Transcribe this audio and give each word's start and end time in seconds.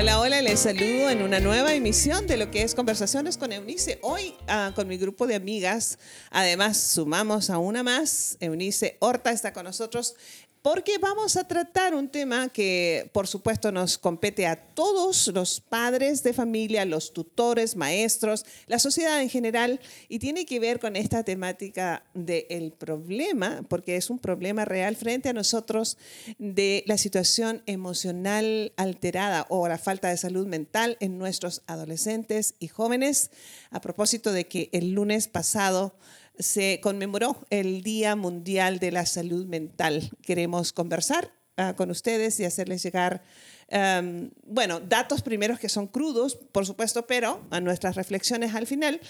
Hola, 0.00 0.20
hola, 0.20 0.40
les 0.42 0.60
saludo 0.60 1.10
en 1.10 1.22
una 1.22 1.40
nueva 1.40 1.74
emisión 1.74 2.28
de 2.28 2.36
lo 2.36 2.52
que 2.52 2.62
es 2.62 2.76
Conversaciones 2.76 3.36
con 3.36 3.50
Eunice. 3.50 3.98
Hoy 4.02 4.32
ah, 4.46 4.70
con 4.76 4.86
mi 4.86 4.96
grupo 4.96 5.26
de 5.26 5.34
amigas, 5.34 5.98
además 6.30 6.76
sumamos 6.76 7.50
a 7.50 7.58
una 7.58 7.82
más, 7.82 8.36
Eunice 8.38 8.96
Horta 9.00 9.32
está 9.32 9.52
con 9.52 9.64
nosotros 9.64 10.14
porque 10.62 10.98
vamos 10.98 11.36
a 11.36 11.44
tratar 11.44 11.94
un 11.94 12.08
tema 12.08 12.48
que 12.48 13.10
por 13.12 13.26
supuesto 13.26 13.70
nos 13.72 13.98
compete 13.98 14.46
a 14.46 14.56
todos 14.56 15.28
los 15.28 15.60
padres 15.60 16.22
de 16.22 16.32
familia, 16.32 16.84
los 16.84 17.12
tutores, 17.12 17.76
maestros, 17.76 18.44
la 18.66 18.78
sociedad 18.78 19.22
en 19.22 19.30
general 19.30 19.80
y 20.08 20.18
tiene 20.18 20.46
que 20.46 20.60
ver 20.60 20.80
con 20.80 20.96
esta 20.96 21.22
temática 21.22 22.04
del 22.14 22.72
problema, 22.72 23.62
porque 23.68 23.96
es 23.96 24.10
un 24.10 24.18
problema 24.18 24.64
real 24.64 24.96
frente 24.96 25.28
a 25.28 25.32
nosotros 25.32 25.96
de 26.38 26.82
la 26.86 26.98
situación 26.98 27.62
emocional 27.66 28.72
alterada 28.76 29.46
o 29.48 29.68
la 29.68 29.78
falta 29.78 30.08
de 30.08 30.16
salud 30.16 30.46
mental 30.46 30.96
en 31.00 31.18
nuestros 31.18 31.62
adolescentes 31.66 32.54
y 32.58 32.68
jóvenes. 32.68 33.30
A 33.70 33.80
propósito 33.80 34.32
de 34.32 34.46
que 34.46 34.70
el 34.72 34.92
lunes 34.92 35.28
pasado 35.28 35.94
se 36.38 36.80
conmemoró 36.82 37.44
el 37.50 37.82
Día 37.82 38.16
Mundial 38.16 38.78
de 38.78 38.92
la 38.92 39.06
Salud 39.06 39.46
Mental. 39.46 40.10
Queremos 40.22 40.72
conversar 40.72 41.32
ah, 41.56 41.74
con 41.76 41.90
ustedes 41.90 42.38
y 42.40 42.44
hacerles 42.44 42.82
llegar, 42.82 43.22
em, 43.68 44.30
bueno, 44.46 44.80
datos 44.80 45.22
primeros 45.22 45.58
que 45.58 45.68
son 45.68 45.86
crudos, 45.86 46.36
por 46.36 46.66
supuesto, 46.66 47.06
pero 47.06 47.42
a 47.50 47.60
nuestras 47.60 47.96
reflexiones 47.96 48.54
al 48.54 48.66
final. 48.66 49.00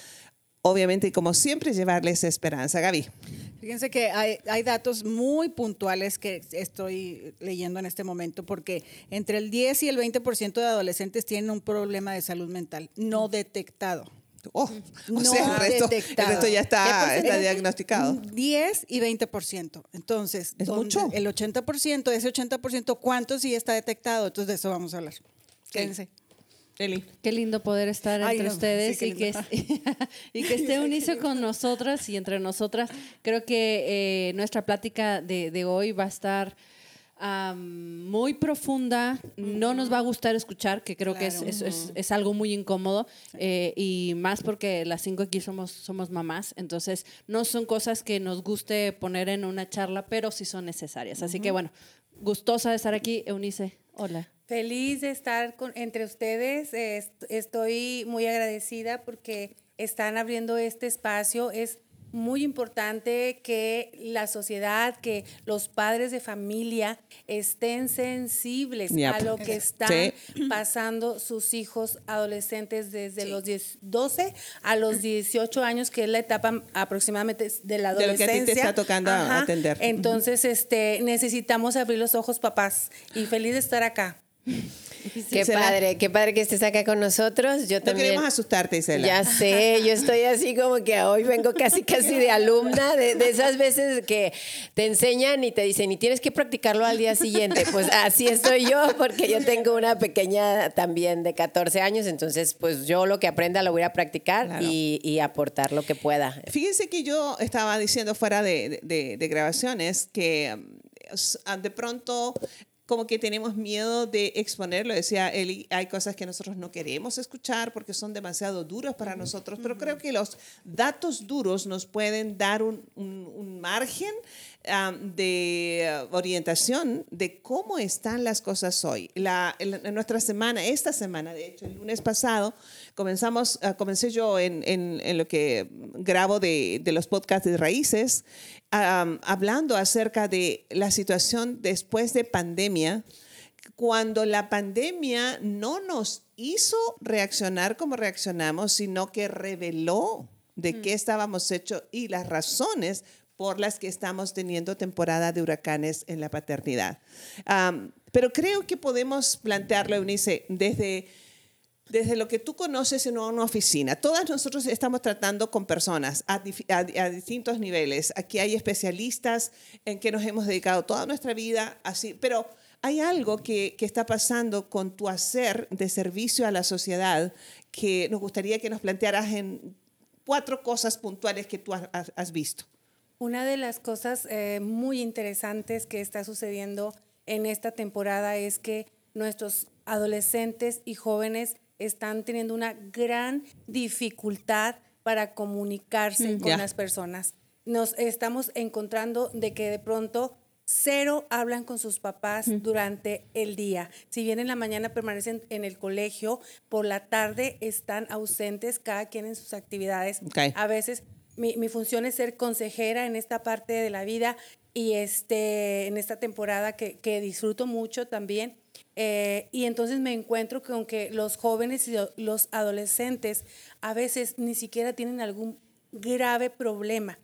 Obviamente, 0.63 1.13
como 1.13 1.35
siempre, 1.35 1.73
llevarles 1.73 2.25
esperanza. 2.25 2.81
Gaby. 2.81 3.07
Fíjense 3.61 3.91
que 3.91 4.11
hay, 4.11 4.39
hay, 4.47 4.63
datos 4.63 5.05
muy 5.05 5.49
puntuales 5.49 6.19
que 6.19 6.43
estoy 6.53 7.35
leyendo 7.41 7.79
en 7.79 7.87
este 7.87 8.05
momento, 8.05 8.45
porque 8.45 8.85
entre 9.11 9.39
el 9.39 9.51
10 9.51 9.83
y 9.85 9.89
el 9.89 9.99
20% 9.99 10.53
de 10.53 10.67
adolescentes 10.67 11.25
tienen 11.25 11.51
un 11.51 11.61
problema 11.61 12.13
de 12.13 12.23
salud 12.23 12.49
mental 12.49 12.91
no 12.97 13.29
detectado. 13.29 14.11
Oh, 14.53 14.71
o 15.15 15.21
sea, 15.25 15.55
el 15.55 15.61
resto, 15.61 16.47
ya 16.47 16.61
está, 16.61 17.17
está 17.17 17.39
diagnosticado. 17.39 18.15
10 18.15 18.87
y 18.89 19.01
20%. 19.01 19.83
Entonces, 19.93 20.55
¿Es 20.59 20.69
mucho? 20.69 21.11
el 21.13 21.27
80%, 21.27 22.05
de 22.05 22.17
ese 22.17 22.33
80%, 22.33 22.99
¿cuánto 23.01 23.39
sí 23.39 23.55
está 23.55 23.73
detectado? 23.73 24.29
Entonces, 24.29 24.49
de 24.49 24.55
eso 24.55 24.71
vamos 24.71 24.95
a 24.95 24.99
hablar. 24.99 25.15
Quédense. 25.71 26.09
Eli. 26.79 27.05
Qué 27.23 27.33
lindo 27.33 27.63
poder 27.63 27.89
estar 27.89 28.21
entre 28.21 28.49
ustedes 28.49 29.03
y, 29.03 29.13
que, 29.13 29.35
y 30.33 30.45
que 30.45 30.55
esté 30.55 30.79
unido 30.79 31.19
con 31.19 31.41
nosotras 31.41 32.09
y 32.09 32.17
entre 32.17 32.39
nosotras. 32.39 32.89
Creo 33.23 33.45
que 33.45 34.29
eh, 34.29 34.33
nuestra 34.35 34.65
plática 34.65 35.21
de, 35.21 35.51
de 35.51 35.65
hoy 35.65 35.91
va 35.91 36.05
a 36.05 36.09
estar 36.09 36.57
muy 37.21 38.35
profunda, 38.35 39.19
no 39.37 39.75
nos 39.75 39.93
va 39.93 39.99
a 39.99 40.03
gustar 40.03 40.35
escuchar, 40.35 40.83
que 40.83 40.97
creo 40.97 41.15
que 41.15 41.27
es, 41.27 41.43
es, 41.43 41.93
es, 41.95 42.13
algo 42.13 42.35
muy 42.35 42.53
incómodo, 42.53 43.07
eh, 43.35 43.73
y 43.77 44.15
más 44.17 44.43
porque 44.43 44.85
las 44.85 45.03
cinco 45.03 45.25
aquí 45.25 45.41
somos, 45.41 45.71
somos 45.71 46.11
mamás, 46.11 46.55
entonces 46.57 47.07
no 47.27 47.45
son 47.45 47.67
cosas 47.67 48.03
que 48.03 48.21
nos 48.21 48.43
guste 48.43 48.93
poner 48.93 49.29
en 49.29 49.45
una 49.45 49.69
charla, 49.69 50.07
pero 50.07 50.31
sí 50.31 50.45
son 50.45 50.65
necesarias. 50.65 51.23
Así 51.23 51.41
que 51.41 51.51
bueno, 51.51 51.71
gustosa 52.21 52.71
de 52.71 52.77
estar 52.77 52.95
aquí, 52.95 53.25
Eunice. 53.27 53.79
Hola. 53.95 54.31
Feliz 54.47 55.01
de 55.01 55.11
estar 55.11 55.57
con, 55.57 55.73
entre 55.75 56.05
ustedes, 56.05 56.71
estoy 57.29 58.05
muy 58.07 58.27
agradecida 58.27 59.03
porque 59.05 59.57
están 59.77 60.17
abriendo 60.17 60.57
este 60.57 60.87
espacio. 60.87 61.51
Es 61.51 61.81
muy 62.13 62.43
importante 62.43 63.41
que 63.43 63.93
la 64.01 64.27
sociedad, 64.27 64.97
que 64.97 65.25
los 65.45 65.69
padres 65.69 66.11
de 66.11 66.21
familia 66.21 66.99
estén 67.27 67.89
sensibles 67.89 68.93
a 69.07 69.21
lo 69.21 69.37
que 69.37 69.55
están 69.57 70.13
pasando 70.49 71.19
sus 71.19 71.55
hijos 71.55 71.99
adolescentes 72.07 72.91
desde 72.91 73.27
los 73.27 73.45
12 73.81 74.35
a 74.63 74.77
los 74.77 75.03
18 75.03 75.63
años, 75.63 75.91
que 75.91 76.05
es 76.05 76.09
la 76.09 76.19
etapa 76.19 76.63
aproximadamente 76.75 77.51
de 77.63 77.79
la 77.79 77.91
adolescencia. 77.91 78.27
De 78.27 78.33
lo 78.33 78.33
que 78.33 78.43
a 78.43 78.45
ti 78.47 78.53
te 78.53 78.59
está 78.61 78.75
tocando 78.75 79.11
atender. 79.11 79.79
Entonces, 79.81 80.45
este, 80.45 81.01
necesitamos 81.03 81.77
abrir 81.77 81.99
los 81.99 82.15
ojos, 82.15 82.39
papás, 82.39 82.91
y 83.15 83.27
feliz 83.27 83.53
de 83.53 83.59
estar 83.59 83.83
acá. 83.83 84.23
Qué 85.31 85.45
padre, 85.47 85.97
qué 85.97 86.11
padre 86.11 86.35
que 86.35 86.41
estés 86.41 86.63
acá 86.63 86.85
con 86.85 87.01
nosotros. 87.01 87.69
Yo 87.69 87.81
también. 87.83 87.97
No 87.97 88.03
queremos 88.03 88.25
asustarte, 88.25 88.79
Isela. 88.79 89.07
Ya 89.07 89.25
sé, 89.25 89.81
yo 89.85 89.93
estoy 89.93 90.23
así 90.23 90.55
como 90.55 90.83
que 90.85 91.03
hoy 91.03 91.25
vengo 91.25 91.53
casi, 91.55 91.83
casi 91.83 92.15
de 92.19 92.31
alumna, 92.31 92.97
de, 92.97 93.13
esas 93.29 93.59
veces 93.59 94.05
que 94.07 94.33
te 94.75 94.87
enseñan 94.87 95.45
y 95.45 95.53
te 95.53 95.63
dicen, 95.63 95.93
y 95.93 95.97
tienes 95.97 96.21
que 96.21 96.31
practicarlo 96.31 96.85
al 96.85 96.99
día 96.99 97.15
siguiente. 97.15 97.65
Pues 97.73 97.89
así 97.93 98.27
estoy 98.27 98.65
yo, 98.65 98.95
porque 98.97 99.29
yo 99.29 99.45
tengo 99.45 99.75
una 99.75 99.99
pequeña 99.99 100.71
también 100.71 101.23
de 101.23 101.35
14 101.35 101.81
años, 101.81 102.07
entonces 102.07 102.55
pues 102.55 102.87
yo 102.87 103.07
lo 103.07 103.21
que 103.21 103.27
aprenda 103.27 103.63
lo 103.63 103.73
voy 103.73 103.83
a 103.83 103.93
practicar 103.93 104.63
y, 104.63 105.19
aportar 105.19 105.73
lo 105.73 105.83
que 105.83 105.97
pueda. 105.97 106.41
Fíjense 106.49 106.89
que 106.89 107.03
yo 107.03 107.37
estaba 107.41 107.77
diciendo 107.77 108.15
fuera 108.15 108.41
de, 108.41 108.79
de 108.83 109.29
grabaciones 109.29 110.09
que 110.13 110.57
um, 110.57 111.63
de 111.63 111.71
pronto 111.71 112.35
como 112.89 113.07
que 113.07 113.19
tenemos 113.19 113.55
miedo 113.55 114.07
de 114.07 114.33
exponerlo. 114.35 114.95
Decía 114.95 115.29
Eli, 115.29 115.67
hay 115.69 115.89
cosas 115.89 116.17
que 116.17 116.25
nosotros 116.25 116.57
no 116.57 116.73
queremos 116.73 117.19
escuchar 117.19 117.75
porque 117.75 117.93
son 117.93 118.15
demasiado 118.15 118.65
duras 118.65 118.95
para 118.95 119.15
nosotros, 119.15 119.59
pero 119.63 119.77
creo 119.77 119.99
que 119.99 120.11
los 120.11 120.39
datos 120.65 121.27
duros 121.27 121.67
nos 121.67 121.85
pueden 121.85 122.39
dar 122.39 122.63
un, 122.63 122.83
un, 122.97 123.61
margen 123.61 124.15
de 124.65 126.07
orientación 126.11 127.07
de 127.11 127.41
cómo 127.41 127.79
están 127.79 128.25
las 128.25 128.43
cosas 128.43 128.85
hoy. 128.85 129.11
La, 129.15 129.55
en, 129.59 129.95
nuestra 129.95 130.21
semana, 130.21 130.65
esta 130.65 130.93
semana, 130.93 131.33
de 131.33 131.47
hecho, 131.47 131.65
el 131.65 131.75
lunes 131.75 132.03
pasado, 132.03 132.53
comenzamos, 132.95 133.59
uh, 133.63 133.75
comencé 133.77 134.11
yo 134.11 134.39
en, 134.39 134.63
en, 134.67 135.01
en, 135.03 135.17
lo 135.17 135.27
que 135.27 135.69
grabo 135.71 136.39
de, 136.39 136.81
de 136.83 136.93
los 136.93 137.07
podcasts 137.07 137.49
de 137.49 137.57
raíces 137.57 138.25
hablando 138.71 139.77
acerca 139.77 140.29
de 140.29 140.67
la 140.71 140.91
situación 140.91 141.63
después 141.63 142.13
de 142.13 142.25
pandemia, 142.25 143.05
cuando 143.77 144.25
la 144.25 144.49
pandemia 144.51 145.39
no 145.41 145.81
nos 145.81 146.23
hizo 146.37 146.77
reaccionar 147.01 147.77
como 147.77 147.97
reaccionamos, 147.97 148.73
sino 148.73 149.11
que 149.11 149.29
reveló 149.29 150.29
de 150.57 150.81
qué 150.81 150.93
estábamos 150.93 151.51
hechos 151.53 151.85
y 151.93 152.09
las 152.09 152.27
razones 152.27 153.05
por 153.39 153.59
las 153.59 153.79
que 153.79 153.89
estamos 153.89 154.35
teniendo 154.35 154.77
temporada 154.77 155.33
de 155.33 155.41
huracanes 155.41 156.05
en 156.09 156.21
la 156.21 156.29
paternidad. 156.29 156.99
pero 158.13 158.31
creo 158.35 158.67
que 158.67 158.77
podemos 158.77 159.39
plantearlo, 159.39 159.97
Eunice, 159.97 160.45
desde 160.51 161.09
desde 161.89 162.17
lo 162.17 162.29
que 162.29 162.39
tú 162.39 162.55
conoces 162.55 163.07
en 163.07 163.19
una 163.19 163.43
oficina. 163.43 163.97
Todas 163.97 164.29
nosotros 164.29 164.67
estamos 164.67 165.03
tratando 165.03 165.51
con 165.51 165.67
personas 165.67 166.25
a, 166.27 166.39
distintos 166.39 167.59
niveles. 167.59 168.13
Aquí 168.17 168.39
hay 168.39 168.55
especialistas 168.55 169.53
en 169.85 169.99
que 169.99 170.13
nos 170.13 170.23
hemos 170.25 170.47
dedicado 170.47 170.85
toda 170.85 171.07
nuestra 171.07 171.35
vida, 171.35 171.79
así, 171.85 172.15
pero 172.15 172.47
hay 172.83 173.01
algo 173.01 173.39
que, 173.39 173.77
está 173.81 174.07
pasando 174.07 174.69
con 174.69 174.95
tu 174.95 175.09
hacer 175.09 175.67
de 175.71 175.89
servicio 175.89 176.47
a 176.47 176.51
la 176.51 176.63
sociedad 176.63 177.33
que 177.71 178.09
nos 178.11 178.21
gustaría 178.21 178.59
que 178.59 178.71
nos 178.71 178.81
plantearas 178.81 179.33
en 179.33 179.75
cuatro 180.27 180.63
cosas 180.63 180.99
puntuales 180.99 181.47
que 181.47 181.59
tú 181.59 181.73
has, 181.73 182.33
visto. 182.33 182.65
Una 183.19 183.45
de 183.45 183.57
las 183.57 183.81
cosas 183.81 184.27
eh, 184.31 184.61
muy 184.61 185.01
interesantes 185.01 185.87
que 185.87 186.01
está 186.01 186.23
sucediendo 186.23 186.95
en 187.27 187.47
esta 187.47 187.73
temporada 187.73 188.37
es 188.37 188.61
que 188.61 188.87
nuestros 189.13 189.67
adolescentes 189.87 190.83
y 190.85 190.95
jóvenes 190.95 191.57
están 191.81 192.25
teniendo 192.25 192.55
una 192.55 192.75
gran 192.75 193.45
dificultad 193.67 194.77
para 195.03 195.35
comunicarse 195.35 196.37
mm, 196.37 196.41
con 196.41 196.59
las 196.59 196.75
personas. 196.75 197.35
Nos 197.65 197.95
estamos 197.99 198.53
encontrando 198.55 199.31
de 199.35 199.53
que 199.53 199.71
de 199.71 199.79
pronto 199.79 200.37
cero 200.65 201.27
hablan 201.31 201.65
con 201.65 201.79
sus 201.79 201.99
papás 201.99 202.47
durante 202.63 203.27
el 203.35 203.57
día. 203.57 203.91
Si 204.11 204.23
bien 204.23 204.39
en 204.39 204.47
la 204.47 204.55
mañana 204.55 204.91
permanecen 204.91 205.43
en 205.49 205.65
el 205.65 205.79
colegio, 205.79 206.41
por 206.69 206.85
la 206.85 207.09
tarde 207.09 207.59
están 207.61 208.07
ausentes, 208.11 208.79
cada 208.79 209.07
quien 209.07 209.27
en 209.27 209.35
sus 209.35 209.55
actividades. 209.55 210.21
A 210.55 210.67
veces 210.67 211.05
mi, 211.39 211.57
mi, 211.57 211.69
función 211.69 212.05
es 212.05 212.17
ser 212.17 212.37
consejera 212.37 213.07
en 213.07 213.17
esta 213.17 213.43
parte 213.43 213.73
de 213.73 213.91
la 213.91 214.05
vida 214.05 214.37
y 214.75 214.95
este, 214.95 215.87
en 215.87 215.97
esta 215.97 216.21
temporada 216.21 216.73
que, 216.77 216.99
que 216.99 217.21
disfruto 217.21 217.67
mucho 217.67 218.07
también. 218.07 218.57
Eh, 218.97 219.49
y 219.53 219.65
entonces 219.65 220.01
me 220.01 220.13
encuentro 220.13 220.63
con 220.63 220.87
que 220.87 221.11
los 221.11 221.37
jóvenes 221.37 221.89
y 221.89 221.97
los 222.17 222.49
adolescentes 222.53 223.45
a 223.81 223.95
veces 223.95 224.35
ni 224.39 224.55
siquiera 224.55 224.93
tienen 224.93 225.21
algún 225.21 225.59
grave 225.93 226.51
problema, 226.51 227.19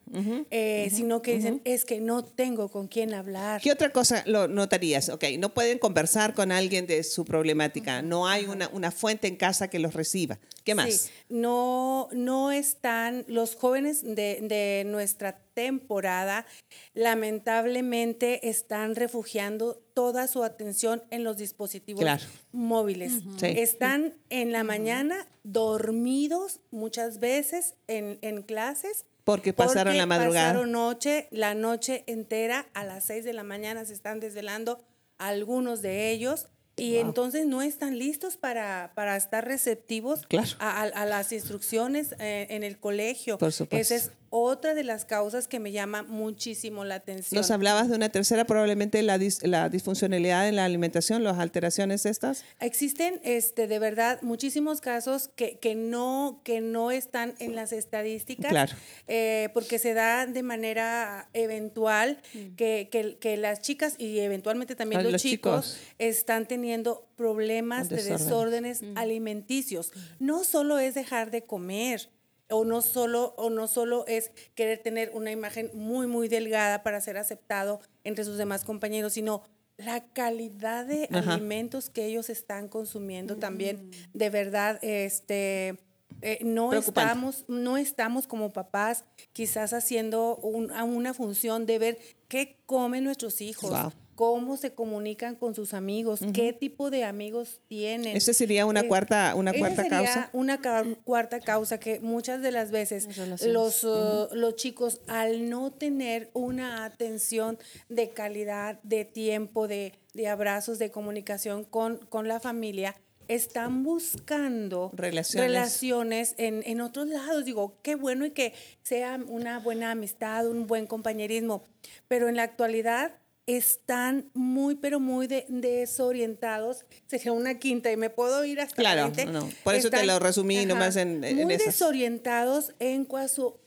eh, 0.50 0.90
sino 0.92 1.20
que 1.20 1.36
dicen, 1.36 1.60
es 1.64 1.84
que 1.84 2.00
no 2.00 2.24
tengo 2.24 2.68
con 2.70 2.88
quién 2.88 3.12
hablar. 3.12 3.60
¿Qué 3.60 3.70
otra 3.70 3.90
cosa 3.90 4.22
lo 4.26 4.48
notarías? 4.48 5.10
Ok, 5.10 5.24
no 5.38 5.52
pueden 5.52 5.78
conversar 5.78 6.34
con 6.34 6.50
alguien 6.50 6.86
de 6.86 7.02
su 7.04 7.24
problemática, 7.24 8.00
no 8.02 8.26
hay 8.26 8.46
una, 8.46 8.68
una 8.72 8.90
fuente 8.90 9.28
en 9.28 9.36
casa 9.36 9.68
que 9.68 9.78
los 9.78 9.94
reciba. 9.94 10.38
¿Qué 10.64 10.74
más? 10.74 10.92
Sí, 10.92 11.10
no, 11.28 12.08
no 12.12 12.52
están, 12.52 13.24
los 13.28 13.54
jóvenes 13.54 14.02
de, 14.02 14.38
de 14.40 14.84
nuestra 14.86 15.43
temporada 15.54 16.46
lamentablemente 16.92 18.48
están 18.48 18.94
refugiando 18.96 19.80
toda 19.94 20.26
su 20.26 20.44
atención 20.44 21.02
en 21.10 21.24
los 21.24 21.36
dispositivos 21.36 22.04
móviles. 22.52 23.22
Están 23.42 24.14
en 24.30 24.52
la 24.52 24.64
mañana 24.64 25.26
dormidos 25.44 26.60
muchas 26.70 27.20
veces 27.20 27.74
en, 27.86 28.18
en 28.22 28.42
clases. 28.42 29.06
Porque 29.24 29.54
pasaron 29.54 29.96
la 29.96 30.06
madrugada. 30.06 30.48
Pasaron 30.48 30.72
noche, 30.72 31.28
la 31.30 31.54
noche 31.54 32.04
entera, 32.06 32.66
a 32.74 32.84
las 32.84 33.04
seis 33.04 33.24
de 33.24 33.32
la 33.32 33.44
mañana 33.44 33.84
se 33.84 33.94
están 33.94 34.20
desvelando 34.20 34.84
algunos 35.16 35.80
de 35.80 36.10
ellos 36.10 36.48
y 36.76 36.96
entonces 36.96 37.46
no 37.46 37.62
están 37.62 37.98
listos 37.98 38.36
para, 38.36 38.92
para 38.94 39.16
estar 39.16 39.46
receptivos 39.46 40.26
a, 40.58 41.06
las 41.06 41.32
instrucciones 41.32 42.14
eh, 42.18 42.48
en 42.50 42.64
el 42.64 42.78
colegio. 42.78 43.38
Por 43.38 43.52
supuesto. 43.52 43.94
Esa 43.94 44.06
es 44.06 44.10
otra 44.36 44.74
de 44.74 44.82
las 44.82 45.04
causas 45.04 45.46
que 45.46 45.60
me 45.60 45.70
llama 45.70 46.02
muchísimo 46.02 46.84
la 46.84 46.96
atención. 46.96 47.40
Nos 47.40 47.52
hablabas 47.52 47.88
de 47.88 47.94
una 47.94 48.08
tercera, 48.08 48.44
probablemente 48.44 49.00
la, 49.02 49.16
la 49.42 49.68
disfuncionalidad 49.68 50.48
en 50.48 50.56
la 50.56 50.64
alimentación, 50.64 51.22
las 51.22 51.38
alteraciones 51.38 52.04
estas. 52.04 52.44
Existen 52.58 53.20
este, 53.22 53.68
de 53.68 53.78
verdad 53.78 54.20
muchísimos 54.22 54.80
casos 54.80 55.28
que, 55.36 55.60
que, 55.60 55.76
no, 55.76 56.40
que 56.42 56.60
no 56.60 56.90
están 56.90 57.36
en 57.38 57.54
las 57.54 57.72
estadísticas, 57.72 58.50
claro. 58.50 58.72
Eh, 59.06 59.50
porque 59.54 59.78
se 59.78 59.94
da 59.94 60.26
de 60.26 60.42
manera 60.42 61.28
eventual 61.32 62.18
mm. 62.34 62.56
que, 62.56 62.88
que, 62.90 63.16
que, 63.18 63.36
las 63.36 63.60
chicas 63.60 63.94
y 63.98 64.18
eventualmente 64.18 64.74
también 64.74 65.12
los, 65.12 65.22
chicos, 65.22 65.78
están 65.98 66.46
teniendo 66.46 67.06
problemas 67.14 67.88
de 67.88 68.02
desórdenes 68.02 68.82
mm. 68.82 68.98
alimenticios. 68.98 69.92
No 70.18 70.42
solo 70.42 70.80
es 70.80 70.94
dejar 70.94 71.30
de 71.30 71.42
comer, 71.42 72.08
o 72.54 72.64
no 72.64 72.82
solo 72.82 73.34
o 73.36 73.50
no 73.50 73.66
solo 73.66 74.04
es 74.06 74.30
querer 74.54 74.78
tener 74.78 75.10
una 75.12 75.30
imagen 75.30 75.70
muy 75.74 76.06
muy 76.06 76.28
delgada 76.28 76.82
para 76.82 77.00
ser 77.00 77.16
aceptado 77.16 77.80
entre 78.04 78.24
sus 78.24 78.38
demás 78.38 78.64
compañeros, 78.64 79.14
sino 79.14 79.42
la 79.76 80.04
calidad 80.12 80.86
de 80.86 81.08
alimentos 81.10 81.90
que 81.90 82.06
ellos 82.06 82.30
están 82.30 82.68
consumiendo 82.68 83.36
también. 83.36 83.88
Mm. 83.88 84.18
de 84.18 84.30
verdad 84.30 84.78
este 84.82 85.78
eh, 86.22 86.38
no 86.44 86.72
estamos 86.72 87.44
no 87.48 87.76
estamos 87.76 88.28
como 88.28 88.50
papás 88.50 89.04
quizás 89.32 89.72
haciendo 89.72 90.36
una 90.36 91.12
función 91.12 91.66
de 91.66 91.78
ver 91.80 91.98
qué 92.28 92.56
comen 92.66 93.02
nuestros 93.02 93.40
hijos 93.40 93.72
cómo 94.14 94.56
se 94.56 94.72
comunican 94.72 95.34
con 95.34 95.54
sus 95.54 95.74
amigos, 95.74 96.20
qué 96.32 96.52
tipo 96.52 96.90
de 96.90 97.04
amigos 97.04 97.60
tienen. 97.68 98.16
Esa 98.16 98.32
sería 98.32 98.66
una 98.66 98.80
eh, 98.80 98.88
cuarta, 98.88 99.34
una 99.34 99.52
cuarta 99.52 99.82
sería 99.82 99.98
causa. 99.98 100.30
Una 100.32 100.60
cuarta 101.04 101.40
causa 101.40 101.78
que 101.78 102.00
muchas 102.00 102.42
de 102.42 102.52
las 102.52 102.70
veces 102.70 103.08
los, 103.46 103.84
uh, 103.84 104.28
los 104.32 104.56
chicos 104.56 105.00
al 105.06 105.50
no 105.50 105.72
tener 105.72 106.30
una 106.32 106.84
atención 106.84 107.58
de 107.88 108.10
calidad, 108.10 108.80
de 108.82 109.04
tiempo, 109.04 109.68
de, 109.68 109.92
de 110.14 110.28
abrazos, 110.28 110.78
de 110.78 110.90
comunicación 110.90 111.64
con, 111.64 111.98
con 112.08 112.28
la 112.28 112.40
familia, 112.40 112.94
están 113.28 113.82
buscando 113.82 114.90
relaciones, 114.94 115.50
relaciones 115.50 116.34
en, 116.38 116.62
en, 116.66 116.80
otros 116.80 117.08
lados. 117.08 117.44
Digo, 117.44 117.78
qué 117.82 117.94
bueno 117.94 118.26
y 118.26 118.30
que 118.30 118.52
sea 118.82 119.18
una 119.26 119.58
buena 119.58 119.90
amistad, 119.90 120.46
un 120.46 120.66
buen 120.66 120.86
compañerismo, 120.86 121.64
pero 122.06 122.28
en 122.28 122.36
la 122.36 122.42
actualidad 122.42 123.14
están 123.46 124.30
muy, 124.32 124.76
pero 124.76 125.00
muy 125.00 125.26
desorientados. 125.26 126.86
Sería 127.06 127.32
una 127.32 127.58
quinta 127.58 127.92
y 127.92 127.96
me 127.96 128.08
puedo 128.08 128.44
ir 128.44 128.60
hasta 128.60 128.76
claro, 128.76 129.12
No, 129.30 129.48
por 129.62 129.74
eso 129.74 129.90
te 129.90 130.04
lo 130.06 130.18
resumí 130.18 130.64
nomás 130.64 130.96
en, 130.96 131.22
en 131.24 131.42
Muy 131.42 131.56
desorientados 131.56 132.74
en, 132.78 133.06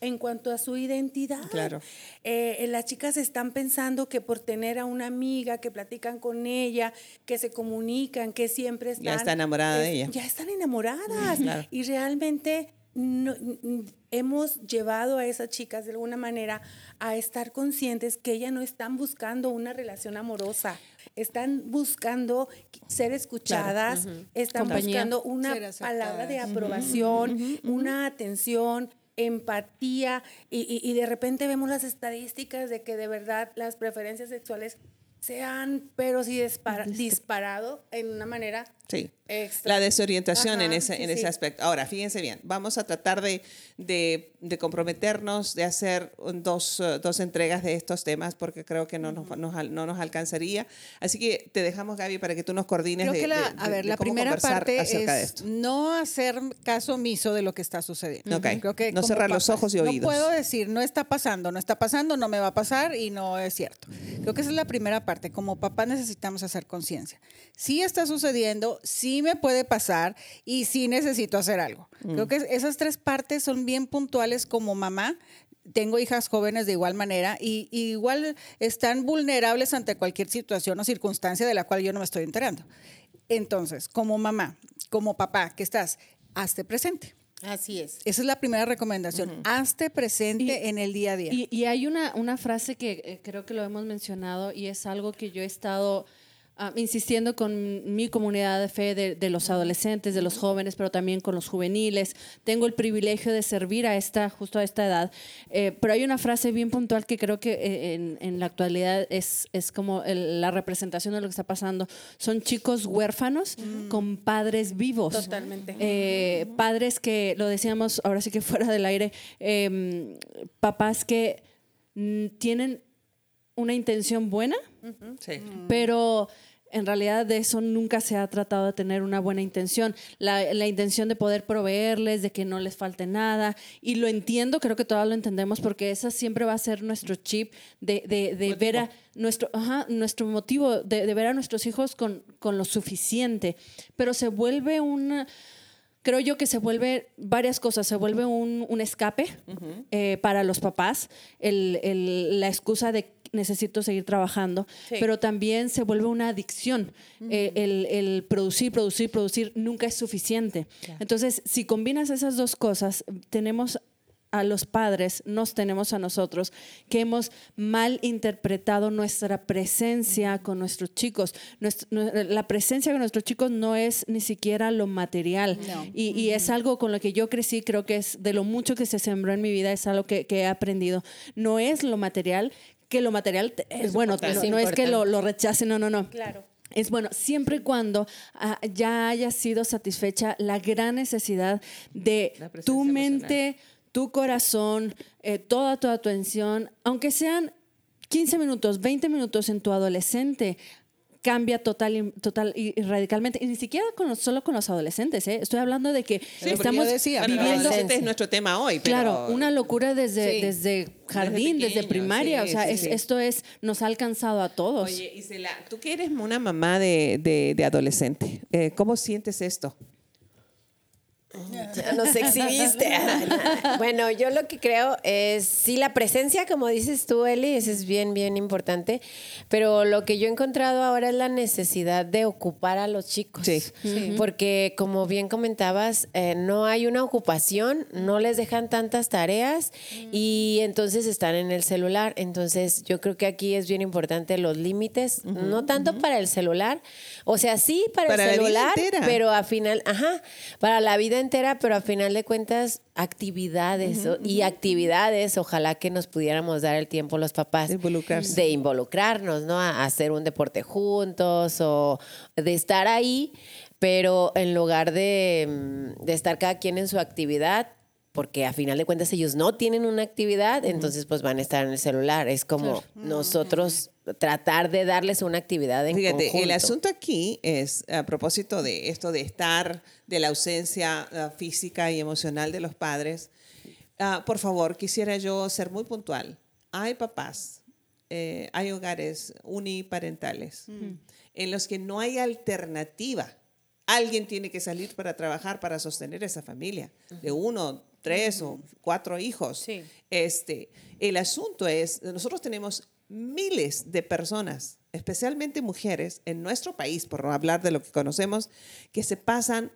en 0.02 0.18
cuanto 0.18 0.52
a 0.52 0.58
su 0.58 0.78
identidad. 0.78 1.48
Claro. 1.50 1.82
Eh, 2.24 2.66
las 2.70 2.86
chicas 2.86 3.18
están 3.18 3.52
pensando 3.52 4.10
que 4.10 4.20
por 4.20 4.40
tener 4.40 4.80
a 4.80 4.86
una 4.86 5.08
amiga, 5.08 5.60
que 5.60 5.70
platican 5.70 6.20
con 6.20 6.48
ella, 6.48 6.94
que 7.26 7.38
se 7.38 7.52
comunican, 7.52 8.34
que 8.34 8.48
siempre 8.48 8.92
están... 8.92 9.06
Ya 9.06 9.16
está 9.16 9.34
enamorada 9.34 9.78
de 9.78 9.92
ella. 9.92 10.10
Ya 10.12 10.26
están 10.26 10.50
enamoradas. 10.50 11.40
Y 11.70 11.84
realmente 11.84 12.74
no, 12.96 13.36
hemos 14.12 14.62
llevado 14.62 15.18
a 15.18 15.26
esas 15.26 15.50
chicas 15.50 15.86
de 15.86 15.92
alguna 15.92 16.18
manera 16.18 16.62
a 17.00 17.16
estar 17.16 17.52
conscientes 17.52 18.18
que 18.18 18.32
ellas 18.34 18.52
no 18.52 18.62
están 18.62 18.98
buscando 18.98 19.50
una 19.50 19.74
relación 19.74 20.18
amorosa, 20.18 20.78
están 21.16 21.64
buscando 21.72 22.48
ser 22.88 23.12
escuchadas, 23.12 24.08
están 24.34 24.68
buscando 24.70 25.22
una 25.24 25.56
palabra 25.80 26.28
de 26.28 26.40
aprobación, 26.40 27.60
una 27.64 28.06
atención, 28.06 28.90
empatía 29.18 30.24
y, 30.50 30.80
y, 30.84 30.94
de 30.94 31.08
repente 31.08 31.48
vemos 31.48 31.70
las 31.70 31.84
estadísticas 31.84 32.70
de 32.70 32.84
que 32.84 32.96
de 32.96 33.08
verdad 33.08 33.52
las 33.56 33.76
preferencias 33.76 34.30
sexuales 34.30 34.78
se 35.20 35.44
han, 35.44 35.90
pero 35.96 36.24
sí 36.24 36.42
disparado 36.86 37.84
en 37.92 38.12
una 38.12 38.26
manera 38.26 38.66
Sí. 38.90 39.12
La 39.64 39.80
desorientación 39.80 40.62
en, 40.62 40.72
ese, 40.72 41.04
en 41.04 41.10
ese 41.10 41.28
aspecto. 41.28 41.64
Ahora, 41.64 41.86
fíjense 41.86 42.22
bien, 42.22 42.40
vamos 42.44 42.78
a 42.78 42.86
tratar 42.86 43.22
de, 43.22 43.42
de, 43.78 44.32
de 44.40 44.58
comprometernos, 44.58 45.54
de 45.54 45.66
hacer 45.66 46.14
dos, 46.36 46.80
uh, 46.80 47.00
dos, 47.00 47.20
entregas 47.20 47.62
de 47.64 47.74
estos 47.74 48.06
temas, 48.06 48.36
porque 48.36 48.64
creo 48.64 48.88
que 48.88 49.00
no, 49.00 49.12
nos, 49.12 49.28
no 49.38 49.86
nos 49.86 50.00
alcanzaría. 50.00 50.66
Así 51.02 51.20
que 51.20 51.50
te 51.52 51.62
dejamos, 51.62 51.98
Gaby, 51.98 52.20
para 52.20 52.36
que 52.36 52.44
tú 52.44 52.54
nos 52.54 52.66
coordines. 52.66 53.10
Creo 53.10 53.22
que 53.22 53.28
la, 53.28 53.48
a 53.48 53.70
ver, 53.70 53.86
la 53.86 53.98
primera 53.98 54.38
parte 54.38 54.80
es 54.80 55.44
no 55.44 55.94
hacer 55.94 56.40
caso 56.64 56.94
omiso 56.94 57.34
de 57.34 57.42
lo 57.42 57.54
que 57.54 57.62
está 57.62 57.82
sucediendo. 57.82 58.40
Creo 58.42 58.76
que 58.76 58.94
no 58.94 59.04
cerrar 59.04 59.30
los 59.30 59.50
ojos 59.50 59.76
y 59.76 59.80
oídos. 59.80 59.96
No 59.96 60.08
puedo 60.08 60.30
decir, 60.30 60.70
no 60.70 60.82
está 60.82 61.04
pasando, 61.04 61.52
no 61.52 61.60
está 61.60 61.78
pasando, 61.78 62.16
no 62.16 62.30
me 62.30 62.40
va 62.40 62.48
a 62.48 62.54
pasar 62.54 62.96
y 62.96 63.10
no 63.10 63.38
es 63.38 63.54
cierto. 63.54 63.90
Creo 64.22 64.34
que 64.34 64.42
esa 64.42 64.52
es 64.52 64.56
la 64.56 64.66
primera 64.66 65.06
parte. 65.06 65.32
Como 65.32 65.58
papá 65.58 65.86
necesitamos 65.86 66.44
hacer 66.44 66.66
conciencia. 66.66 67.20
Sí 67.58 67.82
está 67.82 68.06
sucediendo, 68.06 68.77
sí 68.84 69.22
me 69.22 69.36
puede 69.36 69.64
pasar 69.66 70.16
y 70.46 70.66
sí 70.66 70.88
necesito 70.88 71.38
hacer 71.38 71.60
algo. 71.60 71.90
Creo 72.02 72.26
mm. 72.26 72.30
que 72.30 72.36
esas 72.50 72.78
tres 72.78 72.98
partes 72.98 73.44
son 73.44 73.66
bien 73.66 73.88
puntuales 73.88 74.46
como 74.46 74.76
mamá. 74.76 75.18
Tengo 75.74 76.00
hijas 76.00 76.30
jóvenes 76.30 76.66
de 76.66 76.74
igual 76.74 76.94
manera 76.94 77.38
y, 77.40 77.68
igual 77.72 78.36
están 78.60 79.06
vulnerables 79.06 79.74
ante 79.74 79.96
cualquier 79.96 80.30
situación 80.30 80.80
o 80.80 80.84
circunstancia 80.84 81.46
de 81.46 81.54
la 81.54 81.66
cual 81.66 81.82
yo 81.82 81.92
no 81.94 82.00
me 82.00 82.06
estoy 82.06 82.24
enterando. 82.24 82.64
Entonces, 83.30 83.90
como 83.90 84.18
mamá, 84.18 84.58
como 84.90 85.18
papá, 85.18 85.54
que 85.56 85.64
estás, 85.64 86.00
hazte 86.34 86.64
presente. 86.64 87.16
Así 87.44 87.82
es. 87.82 88.00
Esa 88.06 88.22
es 88.22 88.26
la 88.26 88.40
primera 88.40 88.66
recomendación. 88.66 89.42
Hazte 89.44 89.90
presente 89.90 90.70
en 90.70 90.78
el 90.78 90.94
día 90.94 91.14
a 91.14 91.18
día. 91.18 91.32
Y, 91.34 91.66
hay 91.66 91.86
una, 91.86 92.14
una 92.16 92.38
frase 92.38 92.76
que 92.76 93.02
eh, 93.04 93.20
creo 93.22 93.46
que 93.46 93.54
lo 93.54 93.64
hemos 93.64 93.86
mencionado 93.86 94.52
y 94.52 94.68
es 94.68 94.86
algo 94.86 95.12
que 95.12 95.32
yo 95.32 95.42
he 95.42 95.46
estado 95.46 96.06
Ah, 96.60 96.74
insistiendo 96.76 97.36
con 97.36 97.96
mi 97.96 98.10
comunidad 98.10 98.60
de 98.60 98.68
fe 98.68 98.96
de, 98.96 99.30
los 99.30 99.52
adolescentes, 99.52 100.16
de 100.16 100.24
los 100.24 100.40
jóvenes, 100.40 100.76
pero 100.76 100.90
también 100.90 101.20
con 101.20 101.36
los 101.36 101.48
juveniles. 101.48 102.16
Tengo 102.44 102.66
el 102.66 102.74
privilegio 102.74 103.32
de 103.32 103.44
servir 103.44 103.86
a 103.86 103.96
esta, 103.96 104.32
justo 104.32 104.58
a 104.58 104.64
esta 104.64 104.88
edad. 104.88 105.12
Eh, 105.52 105.78
pero 105.80 105.94
hay 105.94 106.04
una 106.04 106.18
frase 106.18 106.52
bien 106.52 106.72
puntual 106.72 107.06
que 107.06 107.20
creo 107.20 107.40
que 107.40 107.52
eh, 107.62 108.18
en, 108.20 108.40
la 108.40 108.48
actualidad 108.48 109.06
es, 109.12 109.48
es 109.54 109.72
como 109.72 110.02
la 110.08 110.50
representación 110.50 111.14
de 111.14 111.22
lo 111.22 111.28
que 111.28 111.32
está 111.32 111.44
pasando. 111.44 111.88
Son 112.18 112.42
chicos 112.42 112.88
huérfanos 112.88 113.56
mm. 113.60 113.90
con 113.90 114.18
padres 114.18 114.76
vivos. 114.76 115.14
Totalmente. 115.14 115.76
Eh, 115.80 116.48
padres 116.56 117.00
que, 117.00 117.36
lo 117.38 117.46
decíamos 117.46 118.02
ahora 118.04 118.20
sí 118.20 118.32
que 118.32 118.42
fuera 118.42 118.66
del 118.66 118.88
aire, 118.88 119.12
em, 119.40 120.16
papás 120.60 121.06
que 121.06 121.44
mm, 121.94 122.38
tienen 122.40 122.82
una 123.58 123.74
intención 123.74 124.30
buena, 124.30 124.56
sí. 125.20 125.42
pero 125.68 126.30
en 126.72 126.86
realidad 126.86 127.26
de 127.26 127.38
eso 127.38 127.62
nunca 127.62 128.02
se 128.02 128.16
ha 128.16 128.28
tratado 128.28 128.68
de 128.68 128.74
tener 128.74 129.02
una 129.02 129.20
buena 129.20 129.42
intención. 129.42 129.96
La, 130.20 130.54
la, 130.54 130.68
intención 130.68 131.08
de 131.10 131.16
poder 131.16 131.46
proveerles, 131.46 132.22
de 132.22 132.32
que 132.32 132.46
no 132.46 132.60
les 132.60 132.76
falte 132.76 133.08
nada. 133.08 133.56
Y 133.82 133.96
lo 133.96 134.08
entiendo, 134.08 134.60
creo 134.60 134.76
que 134.76 134.86
todos 134.86 135.08
lo 135.08 135.14
entendemos, 135.14 135.60
porque 135.62 135.92
esa 135.92 136.12
siempre 136.12 136.46
va 136.46 136.54
a 136.54 136.58
ser 136.58 136.84
nuestro 136.84 137.16
chip 137.16 137.54
de, 137.82 138.04
de, 138.08 138.36
de 138.36 138.56
ver 138.56 138.78
a 138.78 138.90
nuestro, 139.16 139.50
ajá, 139.54 139.86
nuestro 139.90 140.26
motivo, 140.28 140.82
de, 140.82 141.06
de, 141.06 141.14
ver 141.14 141.28
a 141.28 141.34
nuestros 141.34 141.66
hijos 141.66 141.96
con, 141.96 142.24
con 142.40 142.58
lo 142.58 142.66
suficiente. 142.66 143.56
Pero 143.96 144.14
se 144.14 144.28
vuelve 144.28 144.82
una 144.82 145.28
creo 146.08 146.22
yo 146.22 146.38
que 146.38 146.48
se 146.48 146.58
vuelve 146.58 147.10
varias 147.18 147.60
cosas. 147.60 147.86
Se 147.86 147.98
vuelve 147.98 148.24
un, 148.24 148.66
un 148.70 148.80
escape 148.80 149.26
eh, 149.92 150.18
para 150.22 150.46
los 150.46 150.62
papás, 150.62 151.10
el, 151.38 151.82
el, 151.84 152.40
la 152.40 152.48
excusa 152.48 152.94
de 152.94 153.10
necesito 153.32 153.84
seguir 153.84 154.06
trabajando, 154.06 154.68
pero 154.90 155.20
también 155.20 155.70
se 155.70 155.84
vuelve 155.84 156.06
una 156.06 156.30
adicción. 156.30 156.92
Eh, 157.30 157.52
el, 157.56 157.86
el, 157.90 158.24
producir, 158.24 158.72
producir, 158.72 159.10
producir 159.10 159.52
nunca 159.56 159.88
es 159.88 159.96
suficiente. 159.96 160.68
Entonces, 161.00 161.42
si 161.46 161.66
combinas 161.66 162.10
esas 162.10 162.38
dos 162.38 162.56
cosas, 162.56 163.04
tenemos 163.30 163.80
a 164.32 164.44
los 164.44 164.66
padres 164.66 165.24
nos 165.26 165.54
tenemos 165.54 165.94
a 165.94 166.00
nosotros, 166.00 166.52
que 166.90 167.00
hemos 167.00 167.32
mal 167.56 168.00
interpretado 168.02 168.92
nuestra 168.92 169.46
presencia 169.46 170.40
con 170.40 170.60
nuestros 170.60 170.94
chicos. 170.94 171.34
la 171.90 172.48
presencia 172.48 172.92
con 172.92 173.00
nuestros 173.00 173.24
chicos 173.24 173.52
no 173.52 173.76
es 173.76 174.06
ni 174.08 174.22
siquiera 174.22 174.72
lo 174.72 174.88
material. 174.88 175.60
Y, 175.94 176.28
es 176.28 176.50
algo 176.50 176.78
con 176.78 176.92
lo 176.92 177.00
que 177.00 177.14
yo 177.14 177.30
crecí, 177.30 177.62
creo 177.62 177.86
que 177.86 177.96
es 177.96 178.22
de 178.22 178.34
lo 178.34 178.44
mucho 178.44 178.76
que 178.76 178.86
se 178.86 179.00
sembró 179.00 179.34
en 179.34 179.42
mi 179.42 179.52
vida, 179.52 179.72
es 179.72 179.88
algo 179.88 180.06
que, 180.06 180.26
he 180.30 180.46
aprendido. 180.46 181.04
No 181.36 181.58
es 181.58 181.84
lo 181.84 181.98
material, 181.98 182.52
que 182.90 183.02
lo 183.02 183.12
material 183.12 183.54
es 183.70 183.94
bueno, 183.94 184.18
no, 184.50 184.58
es 184.60 184.72
que 184.72 184.88
lo, 184.88 185.06
lo 185.06 185.22
rechacen, 185.22 185.70
no, 185.70 185.80
no, 185.80 185.90
no. 185.90 186.10
Claro. 186.10 186.46
Es 186.72 186.90
bueno, 186.90 187.10
siempre 187.12 187.58
y 187.58 187.60
cuando 187.60 188.08
ah, 188.34 188.60
ya 188.74 189.10
haya 189.10 189.32
sido 189.32 189.64
satisfecha 189.64 190.36
la 190.38 190.60
gran 190.60 190.96
necesidad 190.96 191.62
de 191.94 192.34
tu 192.66 192.84
mente, 192.84 193.58
tu 193.92 194.12
corazón, 194.12 194.94
eh, 195.24 195.40
toda 195.40 195.78
tu 195.78 195.88
atención, 195.88 196.70
aunque 196.84 197.12
sean 197.12 197.54
15 198.10 198.38
minutos, 198.38 198.82
20 198.82 199.10
minutos 199.10 199.50
en 199.50 199.62
tu 199.62 199.72
adolescente, 199.72 200.58
cambia 201.22 201.60
total 201.60 201.96
y, 201.96 202.12
total 202.22 202.54
y, 202.56 202.80
radicalmente. 202.82 203.40
Y 203.42 203.48
ni 203.48 203.56
siquiera 203.56 203.86
con 203.96 204.16
solo 204.16 204.44
con 204.44 204.54
los 204.54 204.70
adolescentes. 204.70 205.28
¿eh? 205.28 205.40
Estoy 205.42 205.60
hablando 205.60 205.94
de 205.94 206.04
que 206.04 206.22
estamos 206.42 206.88
viviendo. 207.28 207.70
Este 207.70 207.96
es 207.96 208.04
nuestro 208.04 208.30
tema 208.30 208.60
hoy. 208.60 208.80
Claro, 208.80 209.28
una 209.30 209.52
locura 209.52 209.94
desde, 209.94 210.42
desde 210.42 210.90
jardín, 211.08 211.60
desde, 211.60 211.84
primaria. 211.84 212.44
o 212.44 212.48
sea, 212.48 212.70
esto 212.70 213.20
es 213.20 213.44
nos 213.62 213.82
ha 213.82 213.88
alcanzado 213.88 214.42
a 214.42 214.50
todos. 214.50 214.90
Oye, 214.90 215.12
Isela, 215.16 215.50
tú 215.70 215.80
que 215.80 215.94
eres 215.94 216.10
una 216.10 216.40
mamá 216.40 216.80
de, 216.80 217.54
de, 217.56 217.66
adolescente, 217.66 218.42
eh, 218.52 218.72
¿cómo 218.76 218.96
sientes 218.96 219.42
esto? 219.42 219.76
Ya 221.76 221.92
nos 221.94 222.16
exhibiste. 222.16 222.90
bueno, 223.78 224.10
yo 224.12 224.30
lo 224.30 224.48
que 224.48 224.60
creo 224.60 224.98
es, 225.04 225.46
sí, 225.46 225.76
la 225.76 225.94
presencia, 225.94 226.46
como 226.46 226.68
dices 226.68 227.06
tú, 227.06 227.26
Eli, 227.26 227.54
eso 227.56 227.70
es 227.70 227.86
bien, 227.86 228.14
bien 228.14 228.38
importante, 228.38 229.02
pero 229.50 229.84
lo 229.84 230.06
que 230.06 230.18
yo 230.18 230.28
he 230.28 230.32
encontrado 230.32 230.84
ahora 230.84 231.10
es 231.10 231.16
la 231.16 231.28
necesidad 231.28 232.06
de 232.06 232.26
ocupar 232.26 232.78
a 232.78 232.88
los 232.88 233.08
chicos. 233.08 233.46
Sí. 233.46 234.16
Porque, 234.16 234.74
como 234.78 235.06
bien 235.06 235.28
comentabas, 235.28 236.08
eh, 236.14 236.34
no 236.36 236.66
hay 236.66 236.88
una 236.88 237.04
ocupación, 237.04 237.88
no 237.92 238.20
les 238.20 238.38
dejan 238.38 238.70
tantas 238.70 239.10
tareas 239.10 239.74
y 240.12 240.60
entonces 240.62 241.06
están 241.06 241.36
en 241.36 241.52
el 241.52 241.64
celular. 241.64 242.14
Entonces, 242.16 242.84
yo 242.84 243.02
creo 243.02 243.18
que 243.18 243.26
aquí 243.26 243.54
es 243.54 243.68
bien 243.68 243.82
importante 243.82 244.38
los 244.38 244.56
límites, 244.56 245.26
no 245.26 245.66
tanto 245.66 245.98
para 246.00 246.20
el 246.20 246.28
celular, 246.28 246.82
o 247.26 247.38
sea, 247.38 247.58
sí 247.58 247.86
para, 247.94 248.16
el 248.16 248.38
celular, 248.38 248.74
pero 249.06 249.30
a 249.30 249.44
final, 249.44 249.84
ajá, 249.86 250.22
para 250.60 250.80
la 250.80 250.96
vida 250.96 251.17
entera, 251.20 251.60
pero 251.60 251.76
a 251.76 251.82
final 251.82 252.14
de 252.14 252.24
cuentas, 252.24 252.82
actividades 252.96 254.08
y 254.24 254.42
actividades, 254.42 255.38
ojalá 255.38 255.76
que 255.76 255.90
nos 255.90 256.08
pudiéramos 256.08 256.62
dar 256.62 256.76
el 256.76 256.88
tiempo 256.88 257.18
los 257.18 257.34
papás 257.34 257.70
de 257.70 258.50
involucrarnos, 258.50 259.44
¿no? 259.44 259.60
A, 259.60 259.86
hacer 259.86 260.12
un 260.12 260.24
deporte 260.24 260.64
juntos 260.64 261.62
o 261.62 262.00
de 262.36 262.54
estar 262.54 262.88
ahí, 262.88 263.34
pero 263.80 264.32
en 264.36 264.54
lugar 264.54 264.92
de, 264.92 265.48
mm, 265.48 266.04
de 266.06 266.14
estar 266.14 266.40
cada 266.40 266.60
quien 266.60 266.78
en 266.78 266.88
su 266.88 267.00
actividad, 267.00 267.77
porque 268.18 268.48
a 268.48 268.52
final 268.52 268.80
de 268.80 268.86
cuentas 268.86 269.14
ellos 269.14 269.36
no 269.36 269.54
tienen 269.54 269.86
una 269.86 270.02
actividad, 270.02 270.66
entonces 270.66 271.06
pues 271.06 271.22
van 271.22 271.38
a 271.38 271.42
estar 271.44 271.64
en 271.68 271.72
el 271.72 271.78
celular. 271.78 272.28
Es 272.28 272.46
como 272.46 272.84
nosotros 272.96 273.92
tratar 274.18 274.72
de 274.72 274.86
darles 274.86 275.22
una 275.22 275.38
actividad 275.38 275.88
en 275.88 275.96
Fíjate, 275.96 276.42
el 276.42 276.50
asunto 276.50 276.90
aquí 276.90 277.40
es, 277.44 277.86
a 277.88 278.08
propósito 278.08 278.64
de 278.64 278.90
esto 278.90 279.12
de 279.12 279.22
estar, 279.22 279.84
de 280.08 280.20
la 280.20 280.30
ausencia 280.30 281.08
ah, 281.12 281.30
física 281.30 281.92
y 281.92 282.00
emocional 282.00 282.52
de 282.52 282.60
los 282.60 282.74
padres, 282.74 283.30
ah, 284.00 284.24
por 284.26 284.40
favor, 284.40 284.78
quisiera 284.78 285.16
yo 285.18 285.48
ser 285.48 285.70
muy 285.70 285.84
puntual. 285.84 286.40
Hay 286.72 286.96
papás, 286.96 287.62
eh, 288.10 288.50
hay 288.52 288.72
hogares 288.72 289.36
uniparentales 289.44 290.66
en 291.36 291.52
los 291.52 291.68
que 291.68 291.78
no 291.78 292.00
hay 292.00 292.18
alternativa. 292.18 293.32
Alguien 293.86 294.26
tiene 294.26 294.50
que 294.50 294.60
salir 294.60 294.96
para 294.96 295.16
trabajar 295.16 295.60
para 295.60 295.78
sostener 295.78 296.24
esa 296.24 296.42
familia 296.42 296.92
de 297.22 297.32
uno, 297.32 297.84
tres 298.02 298.42
o 298.42 298.60
cuatro 298.82 299.20
hijos. 299.20 299.66
Este, 300.10 300.70
el 301.00 301.18
asunto 301.18 301.68
es, 301.68 302.02
nosotros 302.04 302.42
tenemos 302.42 302.90
miles 303.10 303.92
de 303.92 304.04
personas, 304.04 304.80
especialmente 304.92 305.62
mujeres, 305.62 306.22
en 306.26 306.44
nuestro 306.44 306.76
país, 306.76 307.06
por 307.06 307.24
no 307.24 307.32
hablar 307.32 307.62
de 307.62 307.72
lo 307.72 307.82
que 307.82 307.92
conocemos, 307.92 308.50
que 308.92 309.04
se 309.04 309.18
pasan 309.18 309.72